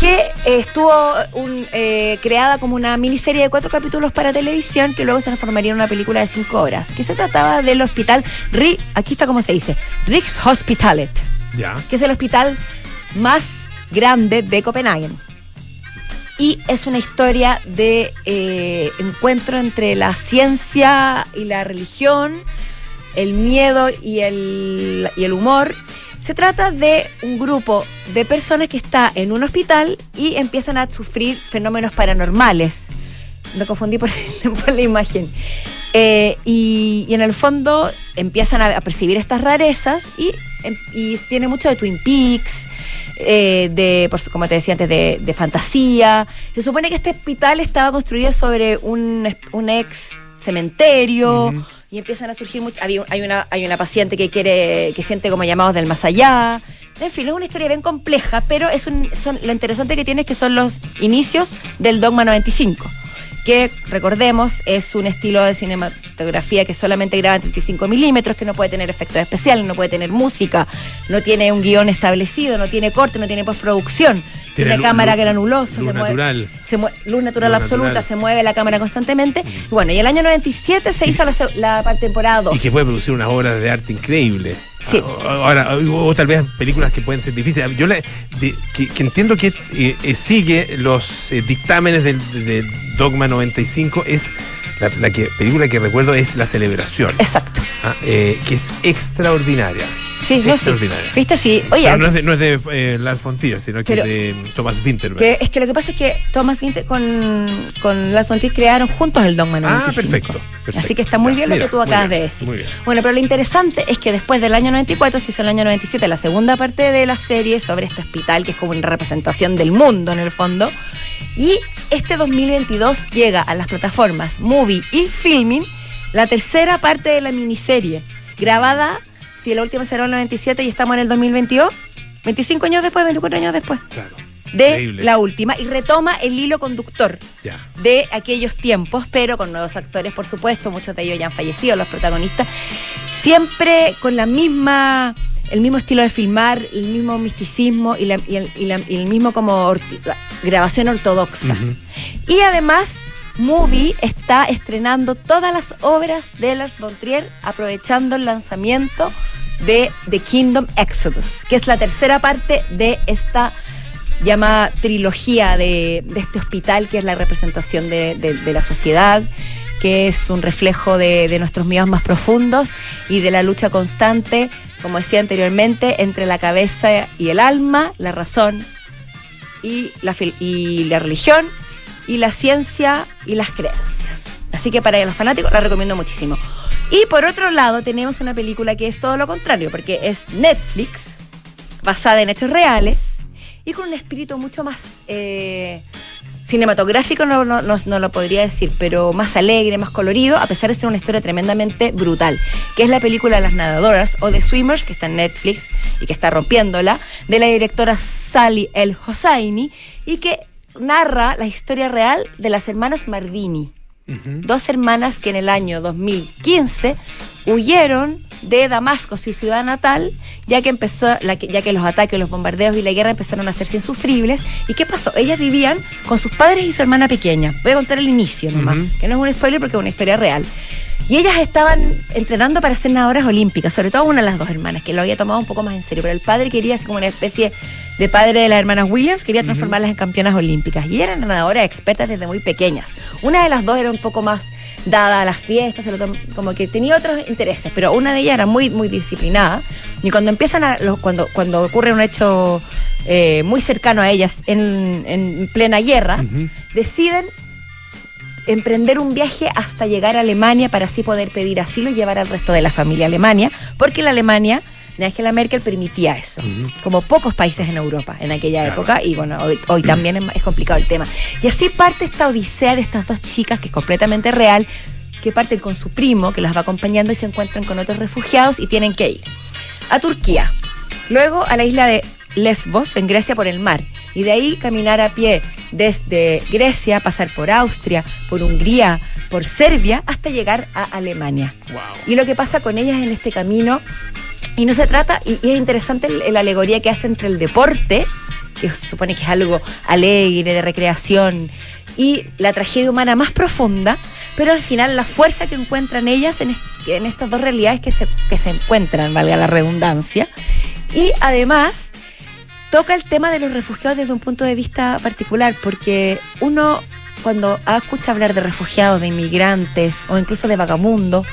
que 0.00 0.30
estuvo 0.46 0.90
un, 1.34 1.66
eh, 1.72 2.18
creada 2.22 2.56
como 2.58 2.74
una 2.74 2.96
miniserie 2.96 3.42
de 3.42 3.50
cuatro 3.50 3.68
capítulos 3.70 4.12
para 4.12 4.32
televisión 4.32 4.94
que 4.94 5.04
luego 5.04 5.20
se 5.20 5.26
transformaría 5.26 5.70
en 5.72 5.76
una 5.76 5.88
película 5.88 6.20
de 6.20 6.26
cinco 6.26 6.60
horas, 6.62 6.88
que 6.96 7.04
se 7.04 7.14
trataba 7.14 7.60
del 7.60 7.82
hospital, 7.82 8.24
Ri- 8.50 8.78
aquí 8.94 9.12
está 9.12 9.26
cómo 9.26 9.42
se 9.42 9.52
dice, 9.52 9.76
Rikshospitalet, 10.06 11.10
Ya. 11.54 11.74
que 11.90 11.96
es 11.96 12.02
el 12.02 12.10
hospital 12.10 12.56
más 13.14 13.42
grande 13.90 14.40
de 14.42 14.62
Copenhague. 14.62 15.10
Y 16.38 16.58
es 16.68 16.86
una 16.86 16.96
historia 16.96 17.60
de 17.66 18.14
eh, 18.24 18.90
encuentro 19.00 19.58
entre 19.58 19.94
la 19.96 20.14
ciencia 20.14 21.26
y 21.34 21.44
la 21.44 21.64
religión, 21.64 22.42
el 23.16 23.34
miedo 23.34 23.90
y 24.02 24.20
el, 24.20 25.10
y 25.16 25.24
el 25.24 25.32
humor. 25.34 25.74
Se 26.20 26.34
trata 26.34 26.70
de 26.70 27.06
un 27.22 27.38
grupo 27.38 27.84
de 28.12 28.24
personas 28.24 28.68
que 28.68 28.76
está 28.76 29.10
en 29.14 29.32
un 29.32 29.42
hospital 29.42 29.96
y 30.16 30.36
empiezan 30.36 30.76
a 30.76 30.90
sufrir 30.90 31.36
fenómenos 31.36 31.92
paranormales. 31.92 32.88
Me 33.56 33.66
confundí 33.66 33.98
por, 33.98 34.10
la 34.66 34.80
imagen. 34.80 35.32
Eh, 35.92 36.36
y, 36.44 37.06
en 37.10 37.20
el 37.20 37.32
fondo 37.32 37.90
empiezan 38.16 38.62
a, 38.62 38.80
percibir 38.80 39.16
estas 39.16 39.40
rarezas 39.40 40.04
y, 40.18 40.32
em- 40.62 40.76
y 40.92 41.16
tiene 41.28 41.48
mucho 41.48 41.68
de 41.68 41.74
Twin 41.74 41.98
Peaks, 42.04 42.66
eh, 43.16 43.70
de, 43.72 44.06
por 44.08 44.20
como 44.30 44.46
te 44.46 44.54
decía 44.54 44.74
antes, 44.74 44.88
de, 44.88 45.34
fantasía. 45.36 46.28
Se 46.54 46.62
supone 46.62 46.90
que 46.90 46.96
este 46.96 47.10
hospital 47.10 47.60
estaba 47.60 47.92
construido 47.92 48.32
sobre 48.32 48.76
un, 48.76 49.26
ex 49.68 50.16
cementerio. 50.38 51.52
Y 51.90 51.98
empiezan 51.98 52.30
a 52.30 52.34
surgir 52.34 52.62
much- 52.62 52.80
había 52.80 53.02
un- 53.02 53.06
hay 53.10 53.22
una 53.22 53.46
hay 53.50 53.64
una 53.66 53.76
paciente 53.76 54.16
que 54.16 54.28
quiere 54.30 54.92
que 54.94 55.02
siente 55.02 55.30
como 55.30 55.44
llamados 55.44 55.74
del 55.74 55.86
más 55.86 56.04
allá. 56.04 56.60
En 57.00 57.10
fin 57.10 57.26
es 57.28 57.32
una 57.32 57.44
historia 57.46 57.68
bien 57.68 57.82
compleja 57.82 58.42
pero 58.46 58.68
es 58.68 58.86
un, 58.86 59.10
son 59.16 59.38
lo 59.42 59.52
interesante 59.52 59.96
que 59.96 60.04
tiene 60.04 60.22
es 60.22 60.26
que 60.26 60.34
son 60.34 60.54
los 60.54 60.74
inicios 61.00 61.48
del 61.78 62.00
dogma 62.00 62.24
95 62.24 62.86
que 63.46 63.70
recordemos 63.88 64.52
es 64.66 64.94
un 64.94 65.06
estilo 65.06 65.42
de 65.42 65.54
cinematografía 65.54 66.66
que 66.66 66.74
solamente 66.74 67.16
graba 67.16 67.36
en 67.36 67.40
35 67.42 67.88
milímetros, 67.88 68.36
que 68.36 68.44
no 68.44 68.52
puede 68.52 68.68
tener 68.68 68.90
efectos 68.90 69.16
especiales, 69.16 69.64
no 69.66 69.74
puede 69.74 69.88
tener 69.88 70.10
música, 70.10 70.68
no 71.08 71.22
tiene 71.22 71.50
un 71.50 71.62
guion 71.62 71.88
establecido, 71.88 72.58
no 72.58 72.68
tiene 72.68 72.92
corte, 72.92 73.18
no 73.18 73.26
tiene 73.26 73.42
postproducción, 73.42 74.22
Tiene 74.54 74.80
cámara 74.80 75.16
granulosa, 75.16 75.76
luz 75.80 75.86
se 75.86 75.92
mueve, 75.92 75.98
natural. 76.00 76.48
se 76.64 76.78
mue- 76.78 76.92
luz 77.06 77.22
natural 77.22 77.52
Luz 77.52 77.56
absoluta, 77.62 77.88
natural. 77.88 78.04
se 78.04 78.16
mueve 78.16 78.42
la 78.42 78.54
cámara 78.54 78.78
constantemente. 78.78 79.44
Y 79.46 79.68
bueno, 79.70 79.92
y 79.92 79.98
el 79.98 80.06
año 80.06 80.22
97 80.22 80.92
se 80.92 81.08
hizo 81.08 81.24
la, 81.24 81.34
la 81.82 81.94
temporada 81.98 82.42
2. 82.42 82.56
Y 82.56 82.58
que 82.58 82.70
puede 82.70 82.84
producir 82.86 83.12
unas 83.14 83.28
obras 83.28 83.60
de 83.60 83.70
arte 83.70 83.92
increíbles. 83.92 84.56
Sí. 84.90 85.02
Ah, 85.24 85.34
Ahora, 85.44 85.76
o, 85.76 86.06
o 86.06 86.14
tal 86.14 86.26
vez 86.26 86.42
películas 86.58 86.92
que 86.92 87.00
pueden 87.02 87.20
ser 87.22 87.34
difíciles. 87.34 87.76
Yo 87.76 87.86
la- 87.86 87.96
de- 88.40 88.54
que, 88.74 88.88
que 88.88 89.02
entiendo 89.02 89.36
que 89.36 89.52
eh, 89.74 89.96
eh, 90.02 90.14
sigue 90.14 90.76
los 90.78 91.30
eh, 91.32 91.42
dictámenes 91.42 92.02
del, 92.04 92.18
de 92.46 92.64
Dogma 92.96 93.28
95 93.28 94.04
es 94.06 94.30
la, 94.80 94.90
la 95.00 95.10
que 95.10 95.28
película 95.38 95.68
que 95.68 95.78
recuerdo 95.78 96.14
es 96.14 96.36
La 96.36 96.46
Celebración, 96.46 97.14
Exacto. 97.18 97.60
ah, 97.84 97.94
eh, 98.02 98.38
que 98.48 98.54
es 98.54 98.72
extraordinaria. 98.82 99.84
Sí, 100.30 100.36
no, 100.38 100.42
sí. 100.44 100.50
Extraordinaria. 100.50 101.12
¿Viste? 101.14 101.36
Sí. 101.36 101.62
Oye, 101.70 101.84
Pero 101.84 101.98
no 101.98 102.06
es 102.06 102.14
de, 102.14 102.22
no 102.22 102.32
es 102.34 102.38
de 102.38 102.60
eh, 102.72 102.98
Lars 103.00 103.22
von 103.22 103.36
Trier, 103.38 103.60
sino 103.60 103.78
que 103.84 103.94
Pero- 103.96 104.02
es 104.04 104.08
de 104.08 104.34
Thomas 104.54 104.76
Winterberg. 104.84 105.18
que, 105.18 105.38
es 105.44 105.50
que 105.50 105.60
lo 105.60 105.66
que 105.66 105.74
pasa 105.74 105.90
es 105.90 105.96
que 105.96 106.16
Thomas 106.32 106.62
Winter 106.62 106.84
con, 106.84 107.46
con 107.82 108.12
Lars 108.12 108.28
von 108.28 108.38
Trier 108.38 108.52
crearon 108.54 108.88
juntos 108.88 109.24
el 109.24 109.36
Dogma 109.36 109.60
95. 109.60 109.90
ah, 109.90 109.92
perfecto, 109.94 110.32
perfecto. 110.64 110.78
Así 110.86 110.94
que 110.94 111.02
está 111.02 111.18
muy 111.18 111.32
Ya, 111.32 111.36
bien 111.38 111.48
lo 111.50 111.54
mira, 111.56 111.66
que 111.66 111.70
tú 111.70 111.76
muy 111.78 111.86
acabas 111.86 112.08
bien, 112.08 112.20
de 112.20 112.26
decir. 112.26 112.46
Muy 112.48 112.56
bien. 112.58 112.68
Bueno, 112.84 113.02
pero 113.02 113.12
lo 113.12 113.18
interesante 113.20 113.84
es 113.88 113.98
que 113.98 114.12
después 114.12 114.40
del 114.40 114.54
año 114.54 114.70
94 114.70 115.18
se 115.20 115.30
hizo 115.32 115.42
el 115.42 115.48
año 115.48 115.64
97 115.64 116.06
la 116.08 116.16
segunda 116.16 116.56
parte 116.56 116.92
de 116.92 117.06
la 117.06 117.16
serie 117.16 117.58
sobre 117.60 117.86
este 117.86 118.02
hospital 118.02 118.44
que 118.44 118.52
es 118.52 118.56
como 118.56 118.72
una 118.72 118.82
representación 118.88 119.56
del 119.56 119.72
mundo 119.72 120.12
en 120.12 120.20
el 120.20 120.30
fondo. 120.30 120.70
Y 121.36 121.58
este 121.90 122.16
2022 122.16 123.06
llega 123.10 123.40
a 123.42 123.54
las 123.54 123.66
plataformas 123.66 124.40
Movie 124.40 124.82
y 124.92 125.06
Filming 125.08 125.64
la 126.12 126.26
tercera 126.26 126.78
parte 126.78 127.08
de 127.10 127.20
la 127.20 127.32
miniserie, 127.32 128.02
grabada, 128.38 128.98
si 129.40 129.54
la 129.54 129.62
última 129.62 129.84
será 129.84 130.04
en 130.04 130.06
el 130.06 130.10
97 130.12 130.62
y 130.62 130.68
estamos 130.68 130.94
en 130.94 131.00
el 131.00 131.08
2022, 131.08 131.72
25 132.24 132.66
años 132.66 132.82
después, 132.82 133.04
24 133.04 133.38
años 133.38 133.52
después. 133.52 133.80
Claro. 133.90 134.10
de 134.52 134.68
Increíble. 134.68 135.02
la 135.04 135.18
última. 135.18 135.56
Y 135.58 135.64
retoma 135.66 136.14
el 136.16 136.38
hilo 136.38 136.58
conductor 136.58 137.18
de 137.82 138.06
aquellos 138.12 138.56
tiempos, 138.56 139.04
pero 139.10 139.38
con 139.38 139.52
nuevos 139.52 139.76
actores, 139.76 140.12
por 140.12 140.26
supuesto, 140.26 140.70
muchos 140.70 140.94
de 140.96 141.02
ellos 141.04 141.18
ya 141.18 141.26
han 141.26 141.32
fallecido, 141.32 141.76
los 141.76 141.86
protagonistas, 141.88 142.46
siempre 143.22 143.94
con 144.00 144.16
la 144.16 144.26
misma, 144.26 145.14
el 145.50 145.60
mismo 145.60 145.78
estilo 145.78 146.02
de 146.02 146.10
filmar, 146.10 146.60
el 146.72 146.82
mismo 146.84 147.18
misticismo 147.18 147.96
y, 147.96 148.04
la- 148.06 148.20
y 148.26 148.36
el, 148.36 148.50
y 148.56 148.66
la- 148.66 148.80
y 148.88 148.96
el 148.96 149.06
mismo 149.06 149.32
como 149.32 149.66
or- 149.66 149.80
grabación 150.42 150.88
ortodoxa. 150.88 151.56
Y 152.26 152.40
además, 152.40 152.92
Movie 153.40 153.96
está 154.02 154.44
estrenando 154.44 155.14
todas 155.14 155.52
las 155.52 155.74
obras 155.80 156.32
de 156.38 156.54
Lars 156.54 156.78
von 156.78 156.94
Trier, 156.94 157.26
aprovechando 157.42 158.16
el 158.16 158.26
lanzamiento 158.26 159.10
de 159.64 159.90
The 160.10 160.18
Kingdom 160.18 160.66
Exodus, 160.76 161.46
que 161.48 161.56
es 161.56 161.66
la 161.66 161.78
tercera 161.78 162.18
parte 162.18 162.62
de 162.70 162.98
esta 163.06 163.50
llamada 164.22 164.70
trilogía 164.82 165.56
de, 165.56 166.04
este 166.16 166.38
hospital, 166.38 166.88
que 166.88 166.98
es 166.98 167.04
la 167.04 167.14
representación 167.14 167.88
de, 167.88 168.38
la 168.44 168.60
sociedad, 168.60 169.22
que 169.80 170.08
es 170.08 170.28
un 170.28 170.42
reflejo 170.42 170.98
de, 170.98 171.34
nuestros 171.38 171.64
miedos 171.64 171.88
más 171.88 172.02
profundos 172.02 172.68
y 173.08 173.20
de 173.20 173.30
la 173.30 173.42
lucha 173.42 173.70
constante, 173.70 174.50
como 174.82 174.98
decía 174.98 175.18
anteriormente, 175.18 176.02
entre 176.02 176.26
la 176.26 176.38
cabeza 176.38 177.08
y 177.18 177.30
el 177.30 177.40
alma, 177.40 177.94
la 177.96 178.12
razón 178.12 178.62
y 179.62 179.92
la, 180.02 180.14
y 180.40 180.84
la 180.84 180.98
religión, 180.98 181.46
y 182.10 182.18
la 182.18 182.32
ciencia 182.32 183.06
y 183.24 183.36
las 183.36 183.52
creencias. 183.52 184.24
Así 184.50 184.72
que 184.72 184.82
para 184.82 185.04
los 185.04 185.14
fanáticos 185.14 185.52
la 185.52 185.60
recomiendo 185.60 185.94
muchísimo. 185.94 186.36
Y 186.90 187.06
por 187.06 187.24
otro 187.24 187.52
lado 187.52 187.82
tenemos 187.82 188.20
una 188.20 188.34
película 188.34 188.74
que 188.74 188.88
es 188.88 188.98
todo 188.98 189.16
lo 189.16 189.28
contrario, 189.28 189.70
porque 189.70 190.00
es 190.02 190.28
Netflix, 190.30 191.02
basada 191.84 192.20
en 192.20 192.28
hechos 192.28 192.50
reales 192.50 192.98
y 193.64 193.72
con 193.74 193.86
un 193.86 193.94
espíritu 193.94 194.38
mucho 194.38 194.64
más 194.64 194.76
eh, 195.06 195.84
cinematográfico, 196.42 197.26
no, 197.26 197.44
no, 197.44 197.62
no, 197.62 197.76
no 197.86 197.98
lo 198.00 198.10
podría 198.10 198.40
decir, 198.40 198.72
pero 198.76 199.12
más 199.12 199.36
alegre, 199.36 199.78
más 199.78 199.90
colorido, 199.90 200.36
a 200.36 200.48
pesar 200.48 200.70
de 200.70 200.74
ser 200.74 200.88
una 200.88 200.96
historia 200.96 201.20
tremendamente 201.20 201.92
brutal, 201.92 202.40
que 202.76 202.82
es 202.82 202.88
la 202.88 202.98
película 202.98 203.38
Las 203.38 203.52
Nadadoras 203.52 204.16
o 204.20 204.32
The 204.32 204.42
Swimmers, 204.42 204.84
que 204.84 204.94
está 204.94 205.06
en 205.06 205.14
Netflix 205.14 205.68
y 206.00 206.06
que 206.06 206.12
está 206.12 206.28
rompiéndola, 206.30 206.98
de 207.28 207.38
la 207.38 207.46
directora 207.46 207.96
Sally 207.96 208.68
El 208.74 208.96
Hosseini 209.06 209.70
y 210.06 210.16
que 210.16 210.49
narra 210.80 211.36
la 211.36 211.46
historia 211.46 211.88
real 211.88 212.24
de 212.38 212.50
las 212.50 212.68
hermanas 212.68 213.08
Mardini 213.08 213.72
dos 214.24 214.68
hermanas 214.68 215.18
que 215.18 215.30
en 215.30 215.36
el 215.36 215.48
año 215.48 215.80
2015 215.80 216.96
huyeron 217.46 218.26
de 218.42 218.68
Damasco, 218.68 219.16
su 219.16 219.32
ciudad 219.32 219.64
natal, 219.64 220.12
ya 220.46 220.62
que 220.62 220.70
empezó, 220.70 221.18
ya 221.20 221.62
que 221.62 221.72
los 221.72 221.84
ataques, 221.84 222.18
los 222.18 222.30
bombardeos 222.30 222.76
y 222.76 222.82
la 222.82 222.92
guerra 222.92 223.10
empezaron 223.10 223.46
a 223.48 223.50
hacerse 223.50 223.76
insufribles. 223.76 224.40
¿Y 224.66 224.74
qué 224.74 224.86
pasó? 224.86 225.12
Ellas 225.16 225.38
vivían 225.38 225.78
con 226.06 226.18
sus 226.18 226.32
padres 226.32 226.64
y 226.64 226.72
su 226.72 226.82
hermana 226.82 227.06
pequeña. 227.06 227.54
Voy 227.62 227.72
a 227.72 227.76
contar 227.76 227.98
el 227.98 228.08
inicio 228.08 228.50
nomás, 228.50 228.78
que 228.98 229.08
no 229.08 229.14
es 229.24 229.28
un 229.30 229.34
spoiler 229.34 229.60
porque 229.60 229.76
es 229.76 229.80
una 229.80 229.90
historia 229.90 230.16
real. 230.16 230.44
Y 231.08 231.16
ellas 231.16 231.38
estaban 231.38 231.94
entrenando 232.14 232.60
para 232.60 232.76
ser 232.76 232.92
nadadoras 232.92 233.24
olímpicas, 233.24 233.72
sobre 233.72 233.90
todo 233.90 234.04
una 234.04 234.20
de 234.20 234.26
las 234.26 234.38
dos 234.38 234.48
hermanas, 234.48 234.82
que 234.82 234.92
lo 234.92 235.00
había 235.00 235.16
tomado 235.16 235.40
un 235.40 235.46
poco 235.46 235.62
más 235.62 235.74
en 235.74 235.82
serio. 235.82 236.02
Pero 236.02 236.14
el 236.14 236.20
padre 236.20 236.50
quería, 236.50 236.76
así 236.76 236.86
como 236.86 236.98
una 236.98 237.08
especie 237.08 237.50
de 237.98 238.08
padre 238.08 238.40
de 238.40 238.48
las 238.48 238.60
hermanas 238.60 238.86
Williams, 238.88 239.24
quería 239.24 239.42
transformarlas 239.42 239.90
en 239.90 239.96
campeonas 239.96 240.34
olímpicas. 240.34 240.86
Y 240.86 241.02
eran 241.02 241.20
nadadoras 241.20 241.64
expertas 241.64 242.08
desde 242.08 242.26
muy 242.26 242.40
pequeñas. 242.40 242.86
Una 243.22 243.42
de 243.42 243.48
las 243.48 243.64
dos 243.64 243.76
era 243.78 243.90
un 243.90 243.98
poco 243.98 244.22
más 244.22 244.42
dada 244.86 245.22
a 245.22 245.24
las 245.24 245.36
fiestas, 245.36 245.84
como 246.34 246.54
que 246.54 246.66
tenía 246.66 246.96
otros 246.96 247.28
intereses, 247.28 247.70
pero 247.74 247.92
una 247.92 248.14
de 248.14 248.20
ellas 248.20 248.34
era 248.34 248.46
muy, 248.46 248.70
muy 248.70 248.88
disciplinada. 248.88 249.62
Y 250.02 250.10
cuando 250.10 250.30
empiezan 250.30 250.64
a, 250.64 250.78
cuando, 251.00 251.28
cuando 251.32 251.62
ocurre 251.62 251.92
un 251.92 252.00
hecho 252.00 252.62
eh, 253.06 253.42
muy 253.42 253.60
cercano 253.60 254.02
a 254.02 254.10
ellas 254.10 254.36
en, 254.46 255.50
plena 255.52 255.80
guerra, 255.80 256.24
deciden 256.74 257.26
emprender 258.46 258.98
un 258.98 259.14
viaje 259.14 259.48
hasta 259.54 259.86
llegar 259.86 260.16
a 260.16 260.20
Alemania 260.20 260.68
para 260.68 260.86
así 260.86 261.02
poder 261.02 261.30
pedir 261.30 261.60
asilo 261.60 261.90
y 261.90 261.94
llevar 261.94 262.18
al 262.18 262.28
resto 262.28 262.52
de 262.52 262.62
la 262.62 262.70
familia 262.70 263.06
a 263.06 263.08
Alemania, 263.08 263.50
porque 263.76 264.02
la 264.02 264.10
Alemania 264.10 264.62
Angela 265.04 265.32
Merkel 265.32 265.60
permitía 265.60 266.16
eso, 266.16 266.42
como 266.82 267.02
pocos 267.02 267.34
países 267.34 267.68
en 267.68 267.76
Europa 267.76 268.16
en 268.20 268.32
aquella 268.32 268.66
época, 268.66 269.02
y 269.02 269.14
bueno, 269.14 269.38
hoy, 269.68 269.82
también 269.82 270.16
es, 270.16 270.42
complicado 270.42 270.78
el 270.78 270.86
tema. 270.86 271.06
Y 271.42 271.46
así 271.46 271.68
parte 271.68 272.04
esta 272.04 272.28
odisea 272.28 272.74
de 272.74 272.82
estas 272.82 273.06
dos 273.06 273.20
chicas, 273.20 273.60
que 273.60 273.68
es 273.68 273.72
completamente 273.72 274.30
real, 274.32 274.66
que 275.22 275.32
parten 275.32 275.58
con 275.58 275.74
su 275.74 275.90
primo, 275.90 276.32
que 276.32 276.40
las 276.40 276.56
va 276.56 276.60
acompañando 276.60 277.12
y 277.12 277.14
se 277.14 277.26
encuentran 277.26 277.64
con 277.64 277.78
otros 277.78 277.98
refugiados 277.98 278.58
y 278.58 278.66
tienen 278.66 278.94
que 278.94 279.10
ir 279.10 279.20
a 279.90 280.00
Turquía, 280.00 280.52
luego 281.08 281.44
a 281.46 281.56
la 281.56 281.64
isla 281.64 281.86
de 281.86 282.02
Lesbos, 282.36 282.96
en 282.96 283.06
Grecia, 283.06 283.34
por 283.34 283.46
el 283.46 283.58
mar, 283.58 283.82
y 284.14 284.22
de 284.22 284.32
ahí 284.32 284.56
caminar 284.56 285.00
a 285.00 285.10
pie 285.10 285.42
desde 285.72 286.42
Grecia, 286.50 287.00
pasar 287.00 287.28
por 287.34 287.50
Austria, 287.50 288.04
por 288.28 288.42
Hungría, 288.42 289.00
por 289.30 289.44
Serbia, 289.44 290.02
hasta 290.06 290.30
llegar 290.30 290.68
a 290.74 290.84
Alemania. 290.84 291.54
Y 292.06 292.16
lo 292.16 292.26
que 292.26 292.34
pasa 292.34 292.60
con 292.60 292.78
ellas 292.78 293.00
en 293.02 293.10
este 293.10 293.30
camino, 293.30 293.80
y 294.56 294.66
no 294.66 294.74
se 294.74 294.86
trata, 294.86 295.20
y, 295.24 295.34
es 295.34 295.56
interesante 295.56 296.08
la 296.30 296.40
alegoría 296.40 296.80
que 296.80 296.90
hace 296.90 297.06
entre 297.06 297.28
el 297.28 297.38
deporte, 297.38 298.06
que 298.60 298.68
se 298.68 298.88
supone 298.88 299.14
que 299.14 299.22
es 299.22 299.28
algo 299.28 299.60
alegre, 299.86 300.52
de 300.52 300.62
recreación, 300.62 301.50
y 301.96 302.26
la 302.38 302.52
tragedia 302.52 302.90
humana 302.90 303.16
más 303.16 303.30
profunda, 303.30 303.98
pero 304.36 304.52
al 304.52 304.60
final 304.60 304.96
la 304.96 305.04
fuerza 305.04 305.46
que 305.46 305.54
encuentran 305.54 306.08
ellas 306.08 306.40
en, 306.40 306.54
en 306.86 307.06
estas 307.06 307.30
dos 307.30 307.40
realidades 307.40 307.80
que 307.80 307.92
se, 307.92 308.06
que 308.28 308.38
se 308.38 308.50
encuentran, 308.50 309.14
valga 309.14 309.36
la 309.36 309.46
redundancia, 309.46 310.28
y 310.94 311.12
además 311.20 311.89
toca 312.70 312.94
el 312.94 313.04
tema 313.04 313.30
de 313.30 313.40
los 313.40 313.52
refugiados 313.52 313.98
desde 313.98 314.12
un 314.12 314.20
punto 314.20 314.44
de 314.44 314.54
vista 314.54 314.98
particular, 315.02 315.54
porque 315.62 316.18
uno 316.40 316.80
cuando 317.22 317.60
escucha 317.76 318.12
hablar 318.12 318.34
de 318.34 318.40
refugiados, 318.40 319.00
de 319.00 319.08
inmigrantes 319.08 319.96
o 320.08 320.18
incluso 320.18 320.48
de 320.48 320.56
vagabundos, 320.56 321.26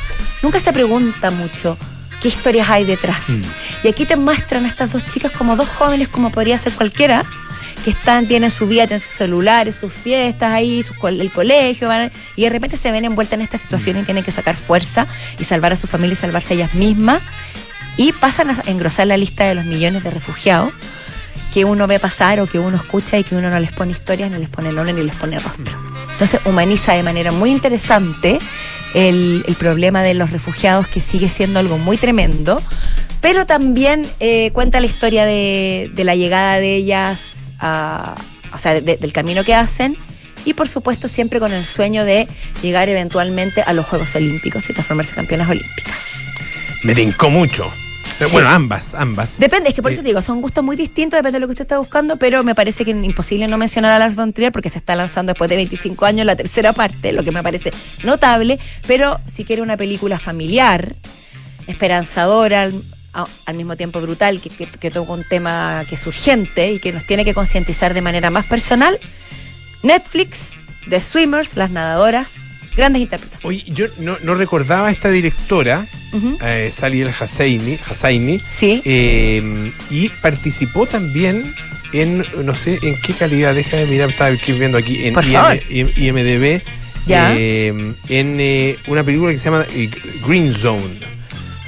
nunca 0.43 0.59
se 0.59 0.73
pregunta 0.73 1.31
mucho 1.31 1.77
qué 2.21 2.27
historias 2.27 2.69
hay 2.69 2.85
detrás. 2.85 3.29
Mm. 3.29 3.41
Y 3.83 3.87
aquí 3.87 4.05
te 4.05 4.15
muestran 4.15 4.65
a 4.65 4.67
estas 4.67 4.91
dos 4.91 5.05
chicas 5.05 5.31
como 5.31 5.55
dos 5.55 5.69
jóvenes, 5.69 6.07
como 6.07 6.31
podría 6.31 6.57
ser 6.57 6.73
cualquiera, 6.73 7.23
que 7.83 7.91
están, 7.91 8.27
tienen 8.27 8.51
su 8.51 8.67
vida, 8.67 8.85
tienen 8.85 8.99
sus 8.99 9.13
celulares, 9.13 9.75
sus 9.75 9.93
fiestas 9.93 10.51
ahí, 10.51 10.83
el 11.03 11.31
colegio, 11.31 11.89
y 12.35 12.41
de 12.41 12.49
repente 12.49 12.75
se 12.75 12.91
ven 12.91 13.05
envueltas 13.05 13.35
en 13.39 13.41
esta 13.41 13.57
situación 13.57 13.97
y 13.97 14.03
tienen 14.03 14.23
que 14.23 14.31
sacar 14.31 14.57
fuerza 14.57 15.07
y 15.39 15.45
salvar 15.45 15.71
a 15.71 15.75
su 15.75 15.87
familia 15.87 16.13
y 16.13 16.17
salvarse 16.17 16.53
a 16.53 16.57
ellas 16.57 16.73
mismas. 16.73 17.21
Y 17.95 18.11
pasan 18.11 18.51
a 18.51 18.61
engrosar 18.67 19.07
la 19.07 19.17
lista 19.17 19.45
de 19.45 19.55
los 19.55 19.65
millones 19.65 20.03
de 20.03 20.11
refugiados 20.11 20.71
que 21.57 21.65
uno 21.65 21.87
ve 21.87 21.97
pasar 21.97 22.39
o 22.39 22.45
que 22.45 22.59
uno 22.59 22.77
escucha 22.77 23.17
y 23.17 23.23
que 23.23 23.33
uno 23.33 23.49
no 23.49 23.59
les 23.59 23.71
pone 23.71 23.91
historias, 23.91 24.29
no 24.29 24.37
les 24.37 24.47
pone 24.47 24.71
nombre 24.71 24.93
ni 24.93 25.01
les 25.01 25.15
pone 25.15 25.39
rostro. 25.39 25.75
Entonces 26.11 26.39
humaniza 26.45 26.93
de 26.93 27.01
manera 27.01 27.31
muy 27.31 27.49
interesante 27.49 28.37
el, 28.93 29.43
problema 29.57 30.03
de 30.03 30.13
los 30.13 30.29
refugiados, 30.29 30.85
que 30.85 30.99
sigue 30.99 31.29
siendo 31.29 31.57
algo 31.57 31.79
muy 31.79 31.97
tremendo, 31.97 32.61
pero 33.21 33.47
también 33.47 34.05
eh, 34.19 34.51
cuenta 34.51 34.79
la 34.79 34.85
historia 34.85 35.25
de, 35.25 35.89
la 35.95 36.13
llegada 36.13 36.59
de 36.59 36.75
ellas, 36.75 37.49
a, 37.57 38.13
o 38.53 38.59
sea, 38.59 38.79
del 38.79 39.11
camino 39.11 39.43
que 39.43 39.55
hacen 39.55 39.97
y 40.45 40.53
por 40.53 40.69
supuesto 40.69 41.07
siempre 41.07 41.39
con 41.39 41.53
el 41.53 41.65
sueño 41.65 42.05
de 42.05 42.27
llegar 42.61 42.87
eventualmente 42.87 43.63
a 43.63 43.73
los 43.73 43.87
Juegos 43.87 44.13
Olímpicos 44.13 44.69
y 44.69 44.73
transformarse 44.73 45.13
en 45.13 45.15
campeonas 45.15 45.49
olímpicas. 45.49 45.97
Me 46.83 46.93
tincó 46.93 47.31
mucho. 47.31 47.73
Bueno, 48.31 48.49
ambas, 48.49 48.95
ambas. 48.95 49.37
Depende, 49.37 49.69
es 49.69 49.75
que 49.75 49.81
por 49.81 49.91
eso 49.91 50.01
te 50.01 50.07
digo, 50.07 50.21
son 50.21 50.41
gustos 50.41 50.63
muy 50.63 50.75
distintos, 50.75 51.17
depende 51.17 51.37
de 51.37 51.39
lo 51.41 51.47
que 51.47 51.51
usted 51.51 51.65
está 51.65 51.77
buscando, 51.77 52.17
pero 52.17 52.43
me 52.43 52.55
parece 52.55 52.83
que 52.83 52.91
es 52.91 53.03
imposible 53.03 53.47
no 53.47 53.57
mencionar 53.57 53.91
a 53.91 53.99
Lars 53.99 54.15
von 54.15 54.33
Trier 54.33 54.51
porque 54.51 54.69
se 54.69 54.79
está 54.79 54.95
lanzando 54.95 55.33
después 55.33 55.49
de 55.49 55.55
25 55.55 56.05
años 56.05 56.25
la 56.25 56.35
tercera 56.35 56.73
parte, 56.73 57.13
lo 57.13 57.23
que 57.23 57.31
me 57.31 57.43
parece 57.43 57.71
notable, 58.03 58.59
pero 58.87 59.19
si 59.27 59.45
quiere 59.45 59.61
una 59.61 59.77
película 59.77 60.17
familiar, 60.17 60.95
esperanzadora, 61.67 62.71
al, 63.45 63.55
mismo 63.55 63.75
tiempo 63.77 64.01
brutal, 64.01 64.41
que, 64.41 64.49
que 64.49 64.91
toca 64.91 65.13
un 65.13 65.23
tema 65.23 65.83
que 65.87 65.95
es 65.95 66.07
urgente 66.07 66.73
y 66.73 66.79
que 66.79 66.91
nos 66.91 67.05
tiene 67.05 67.23
que 67.23 67.33
concientizar 67.33 67.93
de 67.93 68.01
manera 68.01 68.29
más 68.29 68.45
personal, 68.45 68.99
Netflix, 69.83 70.53
The 70.89 71.01
Swimmers, 71.01 71.55
Las 71.55 71.69
Nadadoras, 71.69 72.46
grandes 72.77 73.01
interpretaciones. 73.01 73.63
Oye, 73.63 73.73
yo 73.73 73.87
no, 73.99 74.35
recordaba 74.35 74.87
a 74.87 74.91
esta 74.91 75.09
directora, 75.09 75.85
eh, 76.41 76.69
Sally 76.71 77.01
El 77.01 77.09
Hassaini, 77.09 78.39
sí. 78.51 78.81
Eh, 78.85 79.73
y 79.89 80.09
participó 80.09 80.85
también 80.85 81.43
en, 81.91 82.23
no 82.43 82.55
sé 82.55 82.79
en 82.81 83.01
qué 83.01 83.13
calidad, 83.13 83.55
déjame 83.55 83.87
mirar, 83.87 84.09
estaba 84.09 84.29
viendo 84.29 84.77
aquí, 84.77 85.05
en 85.05 85.13
IMDB, 85.97 86.61
eh, 87.09 87.93
en 88.09 88.77
una 88.87 89.03
película 89.03 89.31
que 89.31 89.37
se 89.37 89.45
llama 89.45 89.65
Green 90.25 90.53
Zone. 90.53 91.16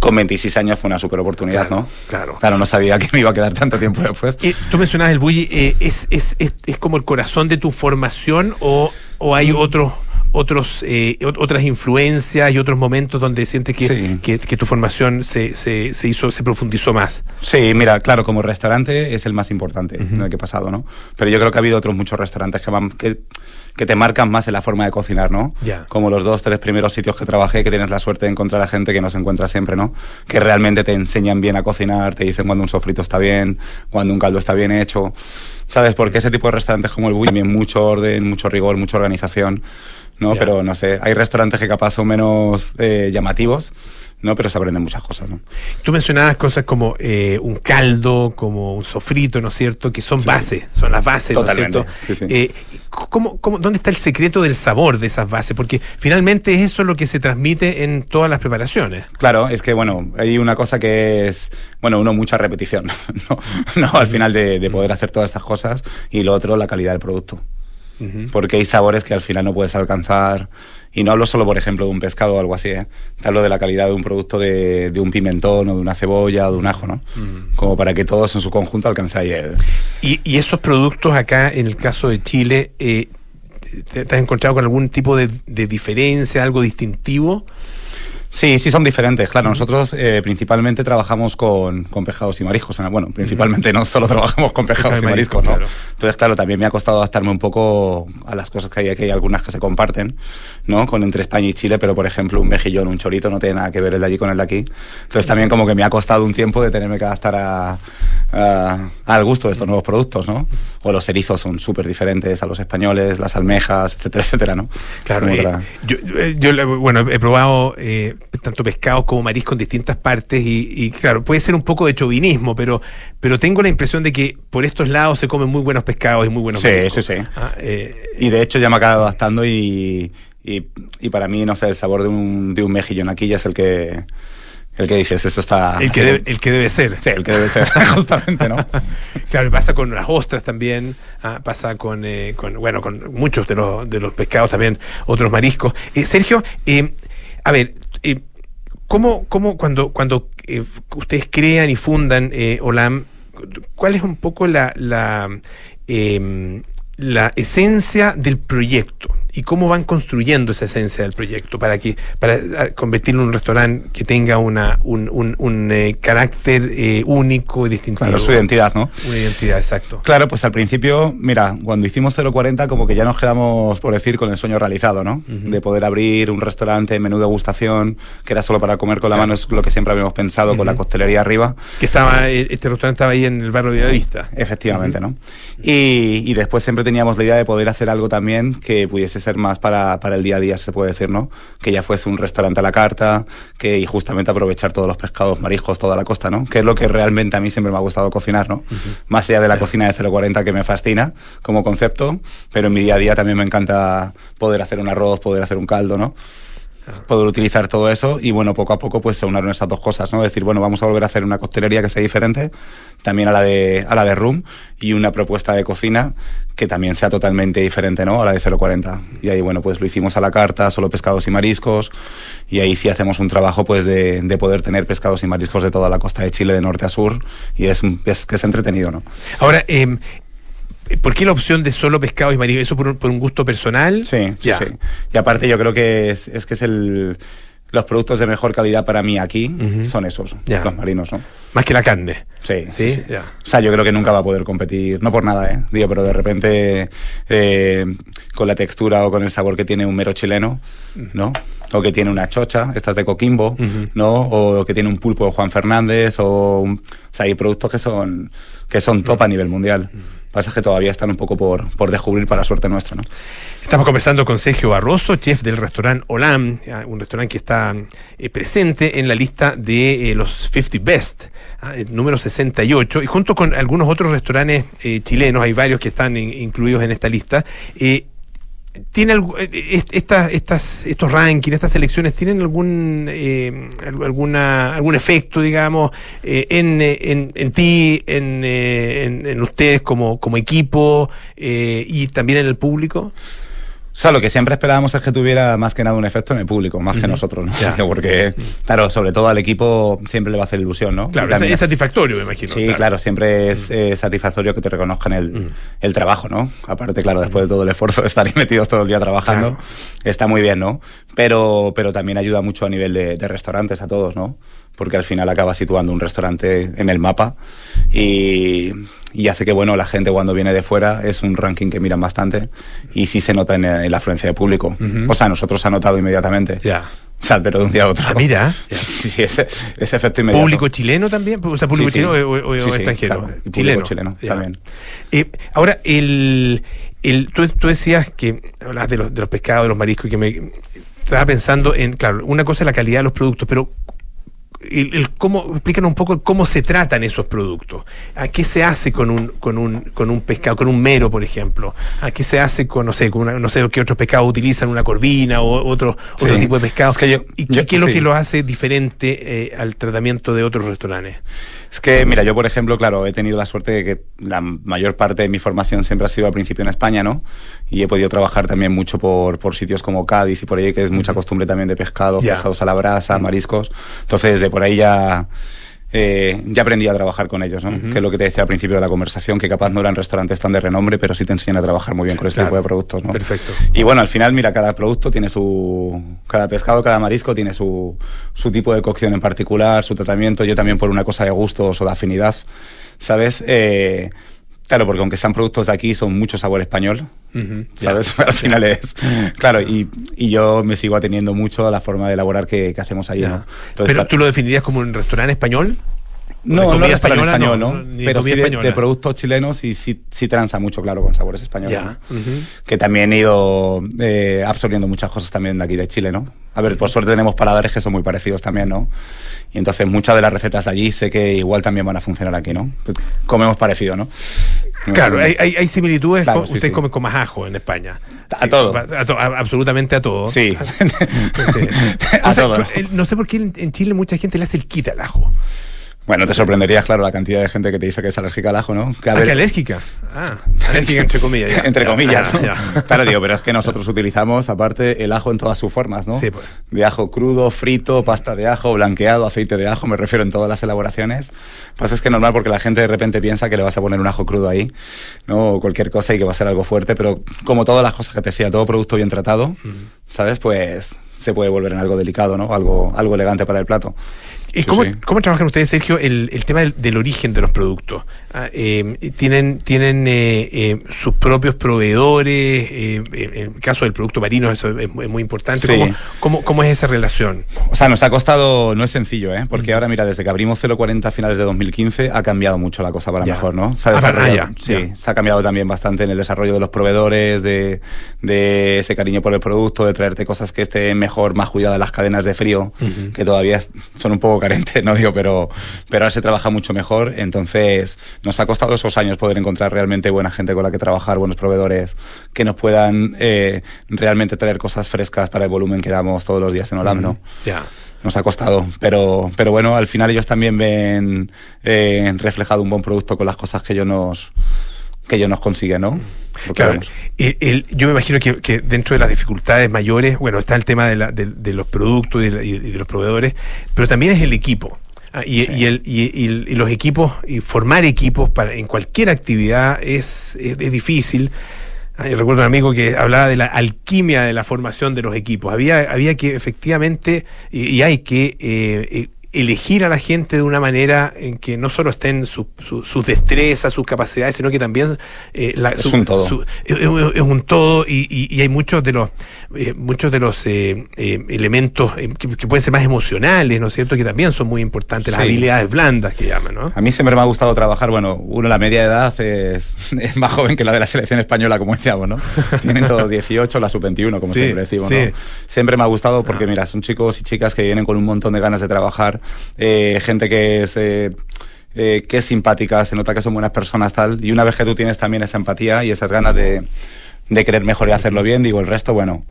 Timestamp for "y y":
80.00-80.38, 120.44-120.90, 129.44-130.66, 130.44-131.10, 185.62-186.34, 317.92-319.28, 399.60-400.30, 525.26-525.64, 537.50-537.82, 547.86-548.34, 548.08-548.40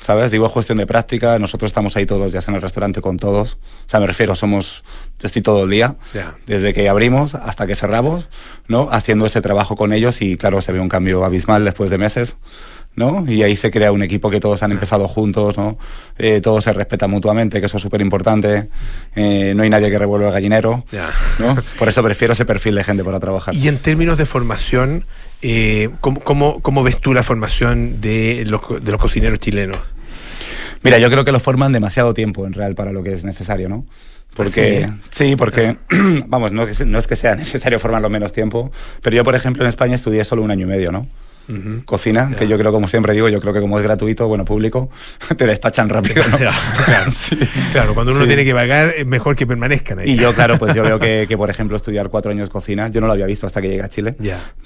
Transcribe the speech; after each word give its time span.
¿sabes? 0.00 0.32
Digo, 0.32 0.46
es 0.46 0.52
cuestión 0.52 0.78
de 0.78 0.86
práctica. 0.86 1.38
Nosotros 1.38 1.68
estamos 1.68 1.96
ahí 1.96 2.06
todos 2.06 2.20
los 2.20 2.32
días 2.32 2.48
en 2.48 2.54
el 2.54 2.62
restaurante 2.62 3.00
con 3.00 3.16
todos. 3.16 3.54
O 3.86 3.88
sea, 3.88 4.00
me 4.00 4.06
refiero, 4.06 4.34
somos, 4.34 4.82
yo 5.20 5.26
estoy 5.26 5.42
todo 5.42 5.64
el 5.64 5.70
día, 5.70 5.96
Ya. 6.14 6.34
desde 6.46 6.72
que 6.72 6.88
abrimos 6.88 7.34
hasta 7.36 7.66
que 7.66 7.76
cerramos, 7.76 8.28
¿no? 8.66 8.88
Haciendo 8.90 9.26
ese 9.26 9.40
trabajo 9.40 9.76
con 9.76 9.92
ellos 9.92 10.20
y 10.22 10.36
claro, 10.36 10.62
se 10.62 10.72
ve 10.72 10.80
un 10.80 10.88
cambio 10.88 11.24
abismal 11.24 11.64
después 11.64 11.90
de 11.90 11.98
meses. 11.98 12.36
¿No? 12.98 13.24
Y 13.26 13.42
ahí 13.42 13.56
se 13.56 13.70
crea 13.70 13.92
un 13.92 14.02
equipo 14.02 14.28
que 14.30 14.40
todos 14.40 14.62
han 14.62 14.72
empezado 14.72 15.08
juntos, 15.08 15.56
¿no? 15.56 15.78
Eh, 16.18 16.40
todos 16.42 16.64
se 16.64 16.72
respetan 16.72 17.10
mutuamente, 17.10 17.60
que 17.60 17.66
eso 17.66 17.76
es 17.78 17.82
súper 17.82 18.00
importante. 18.00 18.68
Eh, 19.16 19.54
no 19.56 19.62
hay 19.62 19.70
nadie 19.70 19.90
que 19.90 19.98
revuelva 19.98 20.26
el 20.28 20.32
gallinero. 20.34 20.84
Por 21.78 21.88
eso 21.88 22.02
prefiero 22.02 22.32
ese 22.34 22.44
perfil 22.44 22.74
de 22.74 22.84
gente 22.84 23.04
para 23.04 23.20
trabajar. 23.20 23.54
Y 23.54 23.68
en 23.68 23.78
términos 23.78 24.18
de 24.18 24.26
formación, 24.26 25.04
eh, 25.40 25.88
¿cómo, 26.00 26.20
cómo, 26.20 26.60
cómo 26.60 26.82
ves 26.82 26.98
tú 27.00 27.14
la 27.14 27.22
formación 27.22 28.00
de 28.00 28.44
los, 28.46 28.60
de 28.84 28.90
los 28.92 29.00
cocineros 29.00 29.38
chilenos? 29.38 29.78
Mira, 30.82 30.98
yo 30.98 31.10
creo 31.10 31.24
que 31.24 31.32
lo 31.32 31.40
forman 31.40 31.72
demasiado 31.72 32.14
tiempo 32.14 32.46
en 32.46 32.52
real 32.52 32.74
para 32.74 32.92
lo 32.92 33.02
que 33.02 33.12
es 33.12 33.24
necesario, 33.24 33.68
¿no? 33.68 33.84
Porque, 34.34 34.88
sí, 35.10 35.34
porque, 35.36 35.76
vamos, 36.26 36.52
no, 36.52 36.62
es- 36.62 36.86
no 36.86 36.98
es 36.98 37.06
que 37.08 37.16
sea 37.16 37.34
necesario 37.34 37.80
formarlo 37.80 38.08
menos 38.10 38.32
tiempo, 38.32 38.70
pero 39.02 39.16
yo, 39.16 39.24
por 39.24 39.34
ejemplo, 39.34 39.64
en 39.64 39.68
España 39.68 39.94
estudié 39.96 40.24
solo 40.24 40.42
un 40.42 40.50
año 40.52 40.64
y 40.66 40.68
medio, 40.68 40.92
¿no? 40.92 41.06
Cocina, 41.84 42.30
que 42.36 42.46
yo 42.46 42.58
creo, 42.58 42.72
como 42.72 42.88
siempre 42.88 43.12
digo, 43.14 43.28
yo 43.28 43.40
creo 43.40 43.52
que 43.54 43.60
como 43.60 43.78
es 43.78 43.82
gratuito, 43.82 44.28
bueno, 44.28 44.44
público, 44.44 44.90
te 45.36 45.46
despachan 45.46 45.88
rápido, 45.88 46.22
¿no? 46.30 46.36
Claro, 46.36 47.10
claro, 47.72 47.94
cuando 47.94 48.12
uno 48.12 48.22
Sí. 48.22 48.26
tiene 48.28 48.44
que 48.44 48.54
pagar, 48.54 48.94
es 48.96 49.06
mejor 49.06 49.34
que 49.36 49.46
permanezcan 49.46 50.00
ahí. 50.00 50.10
Y 50.10 50.16
yo, 50.16 50.34
claro, 50.34 50.58
pues 50.58 50.74
yo 50.74 50.82
veo 50.82 50.98
que, 50.98 51.24
que, 51.28 51.36
por 51.36 51.48
ejemplo, 51.50 51.76
estudiar 51.76 52.08
cuatro 52.10 52.30
años 52.30 52.50
cocina, 52.50 52.88
yo 52.88 53.00
no 53.00 53.06
lo 53.06 53.12
había 53.14 53.26
visto 53.26 53.46
hasta 53.46 53.60
que 53.62 53.68
llegué 53.68 53.82
a 53.82 53.88
Chile. 53.88 54.16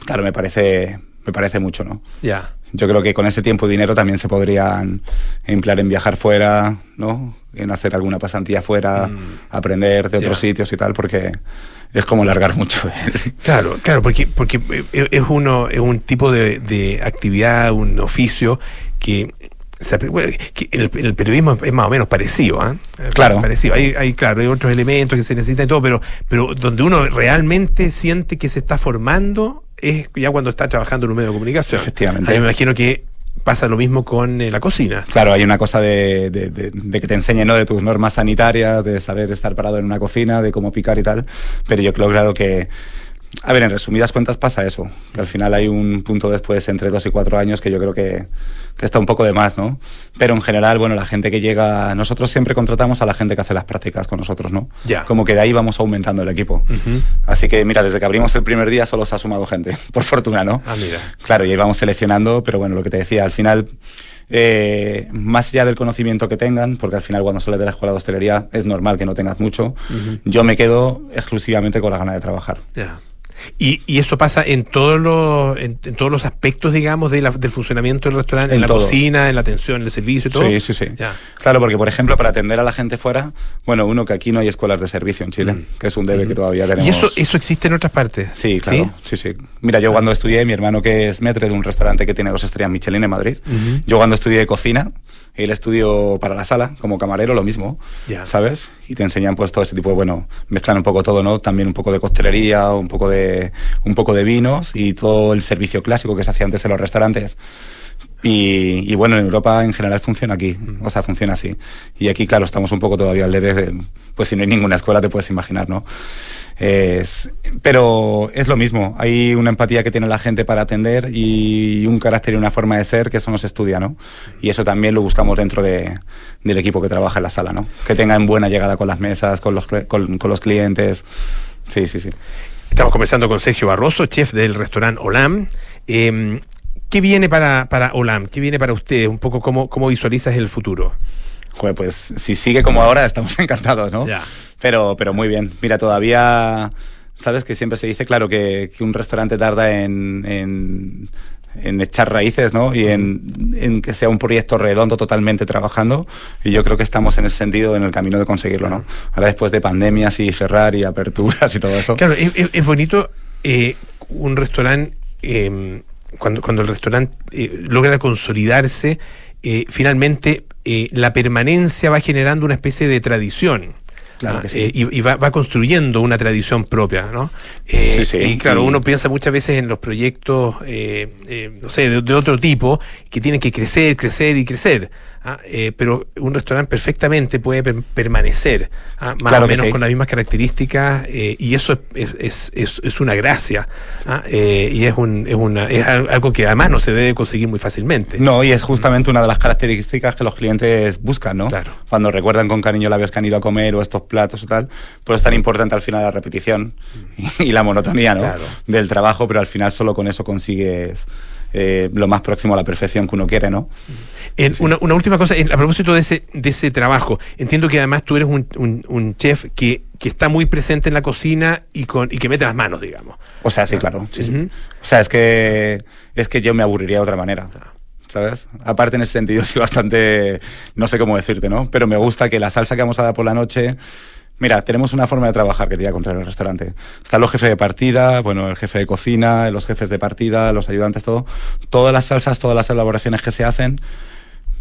Claro, 0.05 0.23
me 0.25 0.33
parece, 0.33 0.99
me 1.25 1.33
parece 1.33 1.61
mucho, 1.61 1.85
¿no? 1.85 2.03
Ya. 2.23 2.55
Yo 2.73 2.89
creo 2.89 3.03
que 3.03 3.13
con 3.15 3.27
ese 3.27 3.43
tiempo 3.43 3.67
y 3.67 3.71
dinero 3.71 3.95
también 3.95 4.19
se 4.19 4.29
podrían 4.29 5.03
emplear 5.45 5.79
en 5.81 5.89
viajar 5.89 6.17
fuera, 6.17 6.77
¿no? 6.97 7.37
En 7.55 7.71
hacer 7.71 7.95
alguna 7.95 8.19
pasantía 8.19 8.63
fuera, 8.63 9.11
aprender 9.51 10.11
de 10.11 10.19
otros 10.19 10.39
sitios 10.39 10.73
y 10.73 10.77
tal, 10.77 10.95
porque 10.95 11.33
es 11.93 12.05
como 12.07 12.25
largar 12.25 12.57
mucho. 12.57 12.91
Claro, 13.43 13.77
claro, 13.83 14.03
porque, 14.03 14.27
porque 14.27 14.61
eh, 14.93 15.09
es 15.11 15.23
uno, 15.29 15.69
es 15.69 15.81
un 15.81 16.01
tipo 16.01 16.31
de, 16.31 16.61
de 16.61 17.01
actividad, 17.03 17.73
un 17.73 17.99
oficio 17.99 18.61
que, 18.99 19.35
que 20.55 20.69
en, 20.71 20.81
el, 20.81 20.91
en 20.95 21.07
el 21.07 21.15
periodismo 21.15 21.59
es 21.63 21.73
más 21.73 21.87
o 21.87 21.91
menos 21.91 22.07
parecido. 22.07 22.63
Es 23.05 23.13
Claro. 23.15 23.41
Parecido. 23.41 23.75
Hay, 23.75 23.95
hay, 23.99 24.13
claro, 24.13 24.41
hay 24.41 24.47
otros 24.47 24.71
elementos 24.73 25.17
que 25.17 25.23
se 25.25 25.35
necesitan 25.35 25.65
y 25.65 25.69
todo, 25.69 25.83
pero, 25.83 26.01
pero 26.29 26.55
donde 26.55 26.83
uno 26.83 27.07
realmente 27.07 27.91
siente 27.91 28.39
que 28.39 28.49
se 28.49 28.61
está 28.61 28.79
formando 28.79 29.65
es 29.83 30.09
ya 30.17 30.31
cuando 30.31 30.49
está 30.51 30.69
trabajando 30.69 31.05
en 31.07 31.11
un 31.11 31.17
medio 31.17 31.31
de 31.31 31.35
comunicación. 31.35 31.81
Efectivamente. 31.81 32.31
Ahí 32.33 32.39
me 32.39 32.47
imagino 32.47 32.73
que 32.75 33.05
pasa 33.45 33.67
lo 33.67 33.77
mismo 33.77 34.05
con 34.05 34.41
eh, 34.41 34.51
la 34.51 34.61
cocina. 34.61 35.05
Claro, 35.11 35.33
hay 35.33 35.43
una 35.43 35.59
cosa 35.59 35.81
de, 35.81 36.31
de- 36.31 36.51
de- 36.51 36.71
de 36.73 37.01
que 37.01 37.07
te 37.09 37.15
enseñen, 37.15 37.49
¿no? 37.49 37.55
De 37.55 37.67
tus 37.67 37.83
normas 37.83 38.13
sanitarias, 38.15 38.85
de 38.85 39.01
saber 39.01 39.31
estar 39.31 39.55
parado 39.55 39.79
en 39.79 39.85
una 39.85 39.99
cocina, 39.99 40.41
de 40.43 40.53
cómo 40.53 40.71
picar 40.71 40.99
y 40.99 41.03
tal. 41.03 41.25
Pero 41.67 41.83
yo 41.83 41.93
creo, 41.93 42.09
claro, 42.09 42.35
que. 42.35 42.69
A 43.45 43.53
ver, 43.53 43.63
en 43.63 43.71
resumidas 43.71 44.13
cuentas 44.13 44.37
pasa 44.37 44.65
eso. 44.65 44.89
Que 45.13 45.21
al 45.21 45.27
final 45.27 45.55
hay 45.55 45.67
un 45.67 46.03
punto 46.03 46.31
después, 46.31 46.69
entre 46.69 46.91
dos 46.91 47.07
y 47.07 47.11
cuatro 47.11 47.39
años, 47.39 47.61
que 47.61 47.71
yo 47.71 47.79
creo 47.79 47.95
que, 47.95 48.27
que 48.77 48.85
está 48.85 48.99
un 48.99 49.07
poco 49.07 49.25
de 49.25 49.33
más, 49.33 49.59
¿no? 49.59 49.79
Pero 50.19 50.35
en 50.35 50.43
general, 50.43 50.79
bueno, 50.79 50.95
la 50.95 51.07
gente 51.07 51.31
que 51.31 51.41
llega. 51.41 51.95
Nosotros 51.95 52.31
siempre 52.31 52.55
contratamos 52.55 53.03
a 53.03 53.07
la 53.07 53.15
gente 53.15 53.35
que 53.35 53.41
hace 53.41 53.55
las 53.55 53.65
prácticas 53.65 54.07
con 54.07 54.19
nosotros, 54.19 54.53
¿no? 54.53 54.69
Ya. 54.85 55.05
Como 55.05 55.25
que 55.25 55.35
de 55.35 55.41
ahí 55.41 55.53
vamos 55.53 55.81
aumentando 55.81 56.23
el 56.23 56.29
equipo. 56.29 56.63
Así 57.27 57.49
que, 57.49 57.65
mira, 57.65 57.83
desde 57.83 57.99
que 57.99 58.05
abrimos 58.05 58.35
el 58.35 58.43
primer 58.43 58.71
día 58.71 58.87
solo 58.87 59.07
se 59.07 59.15
ha 59.15 59.19
sumado 59.19 59.47
gente, 59.47 59.77
por 59.93 60.05
fortuna, 60.05 60.45
¿no? 60.45 60.63
Ah, 60.67 60.77
mira. 60.77 60.99
Claro, 61.25 61.45
y 61.45 61.51
ahí 61.51 61.57
vamos 61.57 61.79
seleccionando, 61.79 62.45
pero 62.45 62.59
bueno, 62.59 62.75
lo 62.75 62.83
que 62.83 62.91
te 62.91 62.99
decía, 62.99 63.25
al 63.25 63.33
final 63.33 63.69
eh, 64.35 65.09
más 65.13 65.51
allá 65.51 65.67
del 65.67 65.75
conocimiento 65.75 66.29
que 66.29 66.37
tengan, 66.37 66.77
porque 66.77 66.97
al 66.97 67.03
final 67.03 67.23
cuando 67.23 67.41
sales 67.41 67.59
de 67.59 67.67
la 67.67 67.73
escuela 67.73 67.93
de 67.93 67.99
hostelería 67.99 68.49
es 68.53 68.65
normal 68.65 68.97
que 68.97 69.05
no 69.05 69.15
tengas 69.15 69.41
mucho, 69.41 69.75
yo 70.25 70.43
me 70.43 70.57
quedo 70.57 71.03
exclusivamente 71.15 71.81
con 71.81 71.93
la 71.93 71.99
gana 71.99 72.15
de 72.15 72.21
trabajar. 72.21 72.59
Ya. 72.75 72.99
Y, 73.59 73.83
y 73.87 73.99
eso 73.99 74.19
pasa 74.19 74.43
en 74.45 74.65
todos 74.65 75.01
los 75.01 75.59
en, 75.59 75.79
en 75.85 75.95
todos 75.95 76.11
los 76.11 76.25
aspectos, 76.25 76.73
digamos, 76.73 77.11
de 77.11 77.23
la- 77.23 77.31
del 77.31 77.51
funcionamiento 77.51 78.09
del 78.09 78.17
restaurante, 78.17 78.55
en, 78.55 78.57
En 78.57 78.61
la 78.63 78.67
todo. 78.69 78.81
cocina, 78.81 79.29
en 79.29 79.35
la 79.35 79.41
atención, 79.41 79.77
en 79.81 79.87
el 79.87 79.91
servicio 79.91 80.29
y 80.29 80.33
todo. 80.33 80.47
Sí, 80.49 80.61
sí, 80.61 80.73
sí. 80.73 80.87
Ya. 80.99 81.17
Claro, 81.39 81.61
porque 81.61 81.77
por 81.79 81.89
ejemplo, 81.89 82.17
para 82.17 82.31
atender 82.31 82.61
a 82.61 82.63
la 82.63 82.73
gente 82.73 82.97
fuera, 82.99 83.33
bueno, 83.67 83.87
uno 83.87 84.05
que 84.05 84.13
aquí 84.13 84.33
no 84.33 84.41
hay 84.41 84.49
escuelas 84.49 84.81
de 84.81 84.89
servicio 84.89 85.25
en 85.25 85.33
Chile, 85.33 85.55
que 85.79 85.87
es 85.89 85.97
un 85.97 86.05
debe 86.05 86.27
que 86.27 86.35
todavía 86.35 86.67
tenemos. 86.67 86.85
Mm. 86.85 86.93
¿Y 86.93 86.97
eso, 86.97 87.11
eso 87.17 87.37
existe 87.37 87.69
en 87.69 87.75
otras 87.75 87.93
partes? 87.93 88.29
Sí, 88.35 88.61
claro. 88.61 88.93
Sí, 89.03 89.17
sí. 89.17 89.35
Mira, 89.61 89.79
yo 89.81 89.93
cuando 89.93 90.13
estudié, 90.13 90.45
mi 90.45 90.53
hermano 90.53 90.83
que 90.83 91.09
es 91.09 91.21
metre 91.23 91.49
de 91.49 91.53
un 91.55 91.63
restaurante 91.63 92.07
que 92.07 92.15
tiene 92.15 92.31
dos 92.31 92.45
estrellas 92.45 92.71
Michelin 92.71 93.05
en 93.05 93.11
Madrid, 93.11 93.39
yo 93.87 93.97
cuando 93.99 94.15
estudié 94.15 94.47
cocina, 94.47 94.91
él 95.35 95.51
estudió 95.51 96.19
para 96.21 96.35
la 96.35 96.45
sala 96.45 96.75
como 96.81 96.99
camarero, 96.99 97.35
lo 97.35 97.43
mismo, 97.43 97.79
Ya. 98.09 98.27
¿sabes? 98.27 98.69
Y 98.89 98.95
te 98.95 99.03
enseñan 99.03 99.35
pues 99.37 99.51
todo 99.53 99.65
ese 99.65 99.75
tipo 99.75 99.89
de, 99.89 99.95
bueno, 99.95 100.29
mezclan 100.49 100.77
un 100.77 100.83
poco 100.83 101.03
todo, 101.03 101.23
¿no? 101.23 101.39
También 101.39 101.69
un 101.69 101.75
poco 101.75 101.91
de 101.93 102.01
coctelería, 102.01 102.71
un 102.71 102.89
poco 102.89 103.09
de, 103.09 103.53
un 103.85 103.95
poco 103.95 104.13
de 104.15 104.25
vinos 104.25 104.73
y 104.75 104.93
todo 104.93 105.33
el 105.33 105.43
servicio 105.43 105.83
clásico 105.83 106.15
que 106.17 106.25
se 106.25 106.31
hacía 106.31 106.45
antes 106.45 106.65
en 106.65 106.71
los 106.73 106.81
restaurantes. 106.81 107.39
Y, 108.23 108.85
y 108.91 108.95
bueno, 108.95 109.19
en 109.19 109.25
Europa 109.25 109.65
en 109.65 109.73
general 109.73 109.99
funciona 110.01 110.35
aquí, 110.35 110.57
o 110.81 110.91
sea, 110.91 111.03
funciona 111.03 111.33
así. 111.33 111.57
Y 111.99 112.09
aquí, 112.09 112.27
claro, 112.27 112.45
estamos 112.45 112.71
un 112.73 112.79
poco 112.79 112.97
todavía 112.97 113.25
al 113.25 113.33
debe, 113.33 113.53
de- 113.55 113.75
pues 114.15 114.29
si 114.29 114.37
no 114.37 114.43
hay 114.43 114.49
ninguna 114.49 114.77
escuela 114.77 115.01
te 115.01 115.09
puedes 115.09 115.29
imaginar, 115.31 115.69
¿no? 115.69 115.85
Es, 116.59 117.31
pero 117.63 118.31
es 118.35 118.47
lo 118.47 118.57
mismo, 118.57 118.95
hay 118.99 119.35
una 119.35 119.51
empatía 119.51 119.83
que 119.83 119.91
tiene 119.91 120.07
la 120.07 120.19
gente 120.19 120.45
para 120.45 120.61
atender 120.63 121.09
y 121.13 121.87
un 121.87 121.99
carácter 121.99 122.35
y 122.35 122.37
una 122.37 122.51
forma 122.53 122.77
de 122.77 122.85
ser 122.85 123.11
que 123.11 123.17
eso 123.17 123.31
no 123.33 123.39
se 123.39 123.47
estudia, 123.49 123.81
¿no? 123.81 123.97
Y 124.41 124.51
eso 124.51 124.63
también 124.63 124.95
lo 124.95 125.03
buscamos 125.03 125.37
dentro 125.39 125.63
de, 125.63 125.99
del 126.45 126.59
equipo 126.59 126.81
que 126.81 126.89
trabaja 126.89 127.19
en 127.19 127.25
la 127.25 127.31
sala, 127.31 127.53
¿no? 127.53 127.67
Que 127.87 127.95
tengan 127.97 128.27
buena 128.27 128.49
llegada 128.49 128.77
con 128.77 128.87
las 128.87 129.01
mesas, 129.01 129.41
con 129.41 129.55
los, 129.55 129.67
con, 129.67 130.19
con 130.19 130.31
los 130.31 130.41
clientes. 130.41 131.05
Sí, 131.67 131.87
sí, 131.89 131.99
sí. 131.99 132.11
Estamos 132.71 132.93
conversando 132.93 133.29
con 133.29 133.41
Sergio 133.41 133.67
Barroso, 133.69 134.07
chef 134.07 134.33
del 134.33 134.55
restaurante 134.55 135.01
Olam. 135.03 135.49
Eh, 135.89 136.41
¿Qué 136.93 137.01
viene 137.01 137.31
para, 137.31 137.69
para 137.71 137.93
Olam? 137.95 138.27
¿Qué 138.27 138.39
viene 138.39 138.59
para 138.59 138.75
usted? 138.75 139.07
Un 139.07 139.17
poco 139.17 139.41
cómo, 139.41 139.71
cómo 139.71 139.89
visualizas 139.89 140.37
el 140.37 140.47
futuro. 140.47 140.93
Joder, 141.53 141.75
pues 141.75 142.13
si 142.19 142.37
sigue 142.37 142.63
como 142.63 142.83
ahora, 142.83 143.07
estamos 143.07 143.39
encantados, 143.39 143.91
¿no? 143.91 144.07
Ya. 144.07 144.23
Pero, 144.61 144.95
pero 144.99 145.15
muy 145.15 145.27
bien. 145.27 145.55
Mira, 145.63 145.79
todavía, 145.79 146.71
sabes 147.15 147.45
que 147.45 147.55
siempre 147.55 147.79
se 147.79 147.87
dice, 147.87 148.05
claro, 148.05 148.29
que, 148.29 148.71
que 148.77 148.85
un 148.85 148.93
restaurante 148.93 149.39
tarda 149.39 149.81
en, 149.81 150.27
en, 150.29 151.09
en 151.63 151.81
echar 151.81 152.13
raíces, 152.13 152.53
¿no? 152.53 152.75
Y 152.75 152.87
en, 152.89 153.55
en 153.57 153.81
que 153.81 153.95
sea 153.95 154.11
un 154.11 154.19
proyecto 154.19 154.59
redondo 154.59 154.99
totalmente 154.99 155.47
trabajando. 155.47 156.07
Y 156.45 156.51
yo 156.51 156.63
creo 156.63 156.77
que 156.77 156.83
estamos 156.83 157.17
en 157.17 157.25
ese 157.25 157.39
sentido 157.39 157.75
en 157.75 157.85
el 157.85 157.91
camino 157.91 158.19
de 158.19 158.27
conseguirlo, 158.27 158.69
¿no? 158.69 158.85
Ahora 159.13 159.29
después 159.29 159.51
de 159.51 159.63
pandemias 159.63 160.21
y 160.21 160.31
cerrar 160.31 160.75
y 160.75 160.85
aperturas 160.85 161.55
y 161.55 161.59
todo 161.59 161.75
eso. 161.75 161.97
Claro, 161.97 162.13
es, 162.13 162.67
bonito 162.67 163.11
eh, 163.45 163.77
un 164.11 164.37
restaurante, 164.37 164.95
eh, 165.23 165.81
cuando, 166.19 166.41
cuando 166.41 166.63
el 166.63 166.69
restaurante 166.69 167.17
eh, 167.33 167.51
logra 167.69 167.99
consolidarse, 167.99 168.99
eh, 169.43 169.65
finalmente 169.69 170.45
eh, 170.65 170.89
la 170.93 171.13
permanencia 171.13 171.91
va 171.91 172.01
generando 172.01 172.45
una 172.45 172.55
especie 172.55 172.89
de 172.89 173.01
tradición. 173.01 173.75
Claro 174.19 174.41
que 174.41 174.49
sí. 174.49 174.61
Eh, 174.61 174.71
y 174.73 174.99
y 174.99 175.01
va, 175.01 175.17
va 175.17 175.33
construyendo 175.33 176.01
una 176.01 176.17
tradición 176.17 176.65
propia, 176.65 177.07
¿no? 177.13 177.33
Eh, 177.67 177.95
Sí, 177.99 178.05
sí. 178.05 178.17
Y 178.19 178.39
claro, 178.39 178.63
uno 178.63 178.81
piensa 178.81 179.09
muchas 179.09 179.33
veces 179.33 179.59
en 179.59 179.67
los 179.67 179.79
proyectos, 179.81 180.57
eh, 180.65 181.13
eh, 181.27 181.59
no 181.61 181.69
sé, 181.69 181.89
de, 181.91 182.03
de 182.03 182.15
otro 182.15 182.39
tipo, 182.39 182.79
que 183.11 183.21
tienen 183.21 183.41
que 183.41 183.51
crecer, 183.51 183.97
crecer 183.97 184.37
y 184.37 184.45
crecer. 184.45 184.93
¿Ah? 185.25 185.39
Eh, 185.45 185.73
pero 185.77 186.07
un 186.21 186.35
restaurante 186.35 186.69
perfectamente 186.69 187.39
puede 187.41 187.63
per- 187.63 187.83
permanecer, 187.95 188.71
¿ah? 188.99 189.15
más 189.21 189.31
Claro 189.31 189.45
o 189.45 189.49
menos 189.49 189.67
sí. 189.67 189.71
con 189.73 189.81
las 189.81 189.89
mismas 189.89 190.09
características, 190.09 191.05
eh, 191.09 191.37
y 191.39 191.55
eso 191.55 191.79
es, 191.95 192.15
es, 192.19 192.53
es, 192.55 192.81
es 192.85 193.01
una 193.01 193.15
gracia. 193.15 193.69
¿ah? 194.07 194.23
Eh, 194.27 194.71
y 194.73 194.85
es, 194.85 194.95
un, 194.97 195.27
es, 195.29 195.35
una, 195.35 195.69
es 195.69 195.87
al- 195.87 196.09
algo 196.11 196.33
que 196.33 196.47
además 196.47 196.71
no 196.71 196.81
se 196.81 196.93
debe 196.93 197.15
conseguir 197.15 197.49
muy 197.49 197.59
fácilmente. 197.59 198.19
No, 198.19 198.43
y 198.45 198.53
es 198.53 198.63
justamente 198.63 199.11
una 199.11 199.23
de 199.23 199.29
las 199.29 199.39
características 199.39 200.17
que 200.17 200.25
los 200.25 200.35
clientes 200.35 201.01
buscan, 201.03 201.37
¿no? 201.37 201.49
Claro. 201.49 201.73
Cuando 201.89 202.11
recuerdan 202.11 202.49
con 202.49 202.61
cariño 202.61 202.89
la 202.89 202.97
vez 202.97 203.11
que 203.11 203.19
han 203.19 203.25
ido 203.25 203.37
a 203.37 203.41
comer 203.41 203.75
o 203.75 203.83
estos 203.83 204.03
platos 204.03 204.43
o 204.43 204.47
tal, 204.47 204.69
pues 205.05 205.19
es 205.19 205.23
tan 205.23 205.35
importante 205.35 205.75
al 205.75 205.83
final 205.83 206.03
la 206.03 206.11
repetición 206.11 206.75
y, 207.39 207.53
la 207.53 207.63
monotonía, 207.63 208.15
¿no? 208.15 208.21
Claro. 208.23 208.43
Del 208.67 208.89
trabajo, 208.89 209.29
pero 209.29 209.41
al 209.41 209.47
final 209.47 209.73
solo 209.73 209.95
con 209.95 210.09
eso 210.09 210.25
consigues 210.25 211.07
eh, 211.53 211.91
lo 211.93 212.09
más 212.09 212.21
próximo 212.23 212.55
a 212.55 212.57
la 212.57 212.65
perfección 212.65 213.07
que 213.09 213.15
uno 213.15 213.27
quiere, 213.27 213.51
¿no? 213.51 213.69
En- 214.37 214.55
una, 214.61 214.79
una 214.81 214.95
última 214.95 215.19
cosa, 215.19 215.37
en- 215.37 215.53
a 215.53 215.57
propósito 215.57 215.93
de 215.95 216.01
ese, 216.01 216.25
de 216.33 216.51
ese 216.51 216.71
trabajo, 216.71 217.19
entiendo 217.39 217.69
que 217.69 217.79
además 217.79 218.03
tú 218.05 218.17
eres 218.17 218.29
un, 218.29 218.47
un- 218.57 218.85
un 218.89 219.15
chef 219.17 219.47
que, 219.55 219.83
que 219.99 220.09
está 220.09 220.29
muy 220.29 220.47
presente 220.47 220.89
en 220.89 220.95
la 220.95 221.03
cocina 221.03 221.63
y, 221.73 221.85
con, 221.85 222.09
y 222.11 222.19
que 222.19 222.29
mete 222.29 222.45
las 222.45 222.55
manos, 222.55 222.81
digamos. 222.81 223.19
O 223.43 223.51
sea, 223.51 223.67
sí, 223.67 223.77
claro. 223.77 224.07
sí. 224.11 224.49
O 224.83 224.85
sea, 224.85 225.01
es 225.01 225.09
que, 225.09 225.83
es 226.15 226.29
que 226.29 226.41
yo 226.41 226.55
me 226.55 226.63
aburriría 226.63 226.97
de 226.99 227.03
otra 227.03 227.17
manera. 227.17 227.51
¿Sabes? 228.09 228.47
Aparte, 228.65 228.97
en 228.97 229.03
ese 229.03 229.13
sentido, 229.13 229.43
soy 229.47 229.61
bastante. 229.61 230.41
No 230.75 230.87
sé 230.87 230.99
cómo 230.99 231.17
decirte, 231.17 231.49
¿no? 231.49 231.71
Pero 231.71 231.87
me 231.87 231.97
gusta 231.97 232.29
que 232.29 232.39
la 232.41 232.51
salsa 232.51 232.77
que 232.77 232.83
vamos 232.83 232.99
a 232.99 233.05
dar 233.05 233.15
por 233.15 233.25
la 233.25 233.33
noche. 233.33 233.77
Mira, 234.43 234.65
tenemos 234.65 234.93
una 234.93 235.07
forma 235.07 235.29
de 235.29 235.33
trabajar 235.33 235.69
que 235.69 235.77
te 235.77 235.85
voy 235.85 235.91
a 235.91 235.93
contar 235.93 236.15
en 236.15 236.21
el 236.23 236.27
restaurante. 236.27 236.75
Están 237.01 237.21
los 237.21 237.31
jefes 237.31 237.49
de 237.49 237.57
partida, 237.57 238.21
bueno, 238.23 238.49
el 238.49 238.57
jefe 238.57 238.81
de 238.81 238.87
cocina, 238.87 239.49
los 239.53 239.67
jefes 239.67 239.89
de 239.89 240.01
partida, 240.01 240.53
los 240.53 240.69
ayudantes, 240.69 241.05
todo. 241.05 241.27
Todas 241.71 241.93
las 241.93 242.07
salsas, 242.07 242.41
todas 242.41 242.57
las 242.57 242.69
elaboraciones 242.69 243.23
que 243.23 243.31
se 243.31 243.45
hacen, 243.45 243.81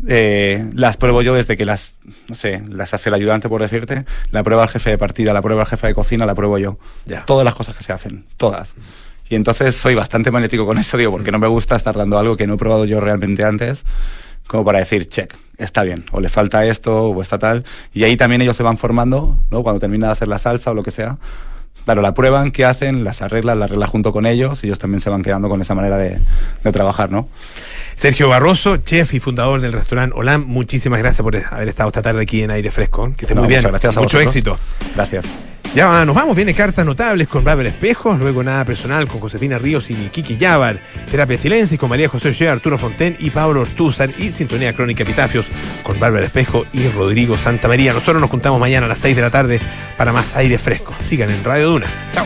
eh, 0.08 0.70
las 0.76 0.98
pruebo 0.98 1.24
yo 1.24 1.34
desde 1.34 1.58
que 1.58 1.66
las, 1.66 2.00
no 2.28 2.36
sé, 2.36 2.64
las 2.70 2.94
hace 2.94 3.10
el 3.10 3.16
ayudante, 3.16 3.50
por 3.50 3.60
decirte, 3.60 4.06
la 4.30 4.44
prueba 4.44 4.62
el 4.62 4.70
jefe 4.70 4.92
de 4.92 5.00
partida, 5.00 5.34
la 5.34 5.42
prueba 5.42 5.64
el 5.64 5.68
jefe 5.68 5.88
de 5.88 5.96
cocina, 5.96 6.28
la 6.28 6.36
pruebo 6.36 6.60
yo. 6.60 6.78
Ya. 7.08 7.26
Todas 7.26 7.44
las 7.44 7.56
cosas 7.56 7.76
que 7.76 7.84
se 7.84 7.92
hacen, 7.92 8.28
todas. 8.38 8.76
Y 9.30 9.36
entonces 9.36 9.76
soy 9.76 9.96
bastante 9.96 10.30
magnético 10.30 10.68
con 10.68 10.78
eso, 10.78 10.96
digo, 10.96 11.12
porque 11.12 11.32
no 11.32 11.40
me 11.40 11.48
gusta 11.48 11.76
estar 11.76 11.98
dando 11.98 12.20
algo 12.20 12.38
que 12.38 12.46
no 12.46 12.54
he 12.54 12.58
probado 12.58 12.86
yo 12.86 13.00
realmente 13.00 13.44
antes, 13.44 13.84
como 14.46 14.64
para 14.64 14.78
decir, 14.78 15.10
check, 15.10 15.34
está 15.62 15.84
bien, 15.84 16.06
o 16.12 16.20
le 16.20 16.30
falta 16.30 16.66
esto, 16.66 17.06
o 17.10 17.22
está 17.22 17.40
tal. 17.40 17.64
Y 17.94 18.04
ahí 18.04 18.18
también 18.18 18.42
ellos 18.42 18.58
se 18.58 18.64
van 18.64 18.78
formando, 18.78 19.38
¿no? 19.50 19.64
Cuando 19.64 19.80
terminan 19.80 20.10
de 20.10 20.14
hacer 20.14 20.28
la 20.28 20.40
salsa 20.40 20.72
o 20.72 20.74
lo 20.74 20.84
que 20.84 20.92
sea. 20.92 21.18
Claro, 21.86 22.04
la 22.04 22.14
prueban, 22.14 22.52
qué 22.52 22.64
hacen, 22.64 23.04
las 23.04 23.24
arreglan, 23.24 23.58
la 23.58 23.66
arreglan 23.66 23.90
junto 23.90 24.14
con 24.14 24.28
ellos, 24.28 24.64
y 24.64 24.68
ellos 24.68 24.78
también 24.78 25.02
se 25.02 25.10
van 25.10 25.24
quedando 25.24 25.50
con 25.50 25.62
esa 25.62 25.74
manera 25.74 25.98
de, 25.98 26.20
de 26.64 26.72
trabajar, 26.72 27.10
¿no? 27.12 27.28
Sergio 27.96 28.30
Barroso, 28.30 28.78
chef 28.78 29.14
y 29.16 29.20
fundador 29.20 29.62
del 29.62 29.74
restaurante 29.74 30.16
Olam, 30.18 30.46
muchísimas 30.46 31.00
gracias 31.00 31.24
por 31.24 31.36
haber 31.36 31.68
estado 31.68 31.90
esta 31.90 32.02
tarde 32.04 32.22
aquí 32.22 32.44
en 32.44 32.52
Aire 32.52 32.70
Fresco. 32.70 33.12
Que 33.18 33.26
esté 33.26 33.34
No, 33.36 33.42
muy 33.42 33.48
bien. 33.50 33.60
muchas 33.60 33.72
gracias 33.72 33.98
a 33.98 34.00
Mucho 34.02 34.18
vosotros. 34.20 34.36
éxito. 34.36 34.56
Gracias. 34.96 35.26
Ya 35.74 36.04
nos 36.04 36.14
vamos, 36.14 36.36
viene 36.36 36.54
cartas 36.54 36.86
notables 36.86 37.30
con 37.30 37.46
Bárbara 37.46 37.70
Espejo, 37.70 38.14
luego 38.14 38.44
nada 38.44 38.66
personal 38.66 39.08
con 39.08 39.22
Josefina 39.22 39.58
Ríos 39.58 39.90
y 39.90 39.94
Kiki 39.94 40.36
Yabar, 40.36 40.78
terapia 41.10 41.38
chilensis 41.38 41.80
con 41.80 41.90
María 41.90 42.10
José 42.10 42.30
Ochoa, 42.30 42.52
Arturo 42.52 42.78
Fonten 42.78 43.16
y 43.20 43.30
Pablo 43.30 43.62
Ortúzar 43.62 44.10
y 44.18 44.34
sintonía 44.34 44.74
crónica 44.74 45.04
epitafios 45.04 45.46
con 45.84 45.98
Bárbara 45.98 46.26
Espejo 46.26 46.66
y 46.74 46.90
Rodrigo 46.90 47.38
Santa 47.38 47.70
María. 47.70 47.94
Nosotros 47.94 48.20
nos 48.20 48.30
juntamos 48.30 48.60
mañana 48.60 48.86
a 48.86 48.90
las 48.90 49.00
6 49.00 49.16
de 49.16 49.22
la 49.22 49.30
tarde 49.30 49.62
para 49.96 50.12
más 50.12 50.36
aire 50.36 50.58
fresco. 50.58 50.94
Sigan 51.02 51.30
en 51.30 51.42
Radio 51.42 51.70
Duna. 51.70 51.88
Chao. 52.12 52.26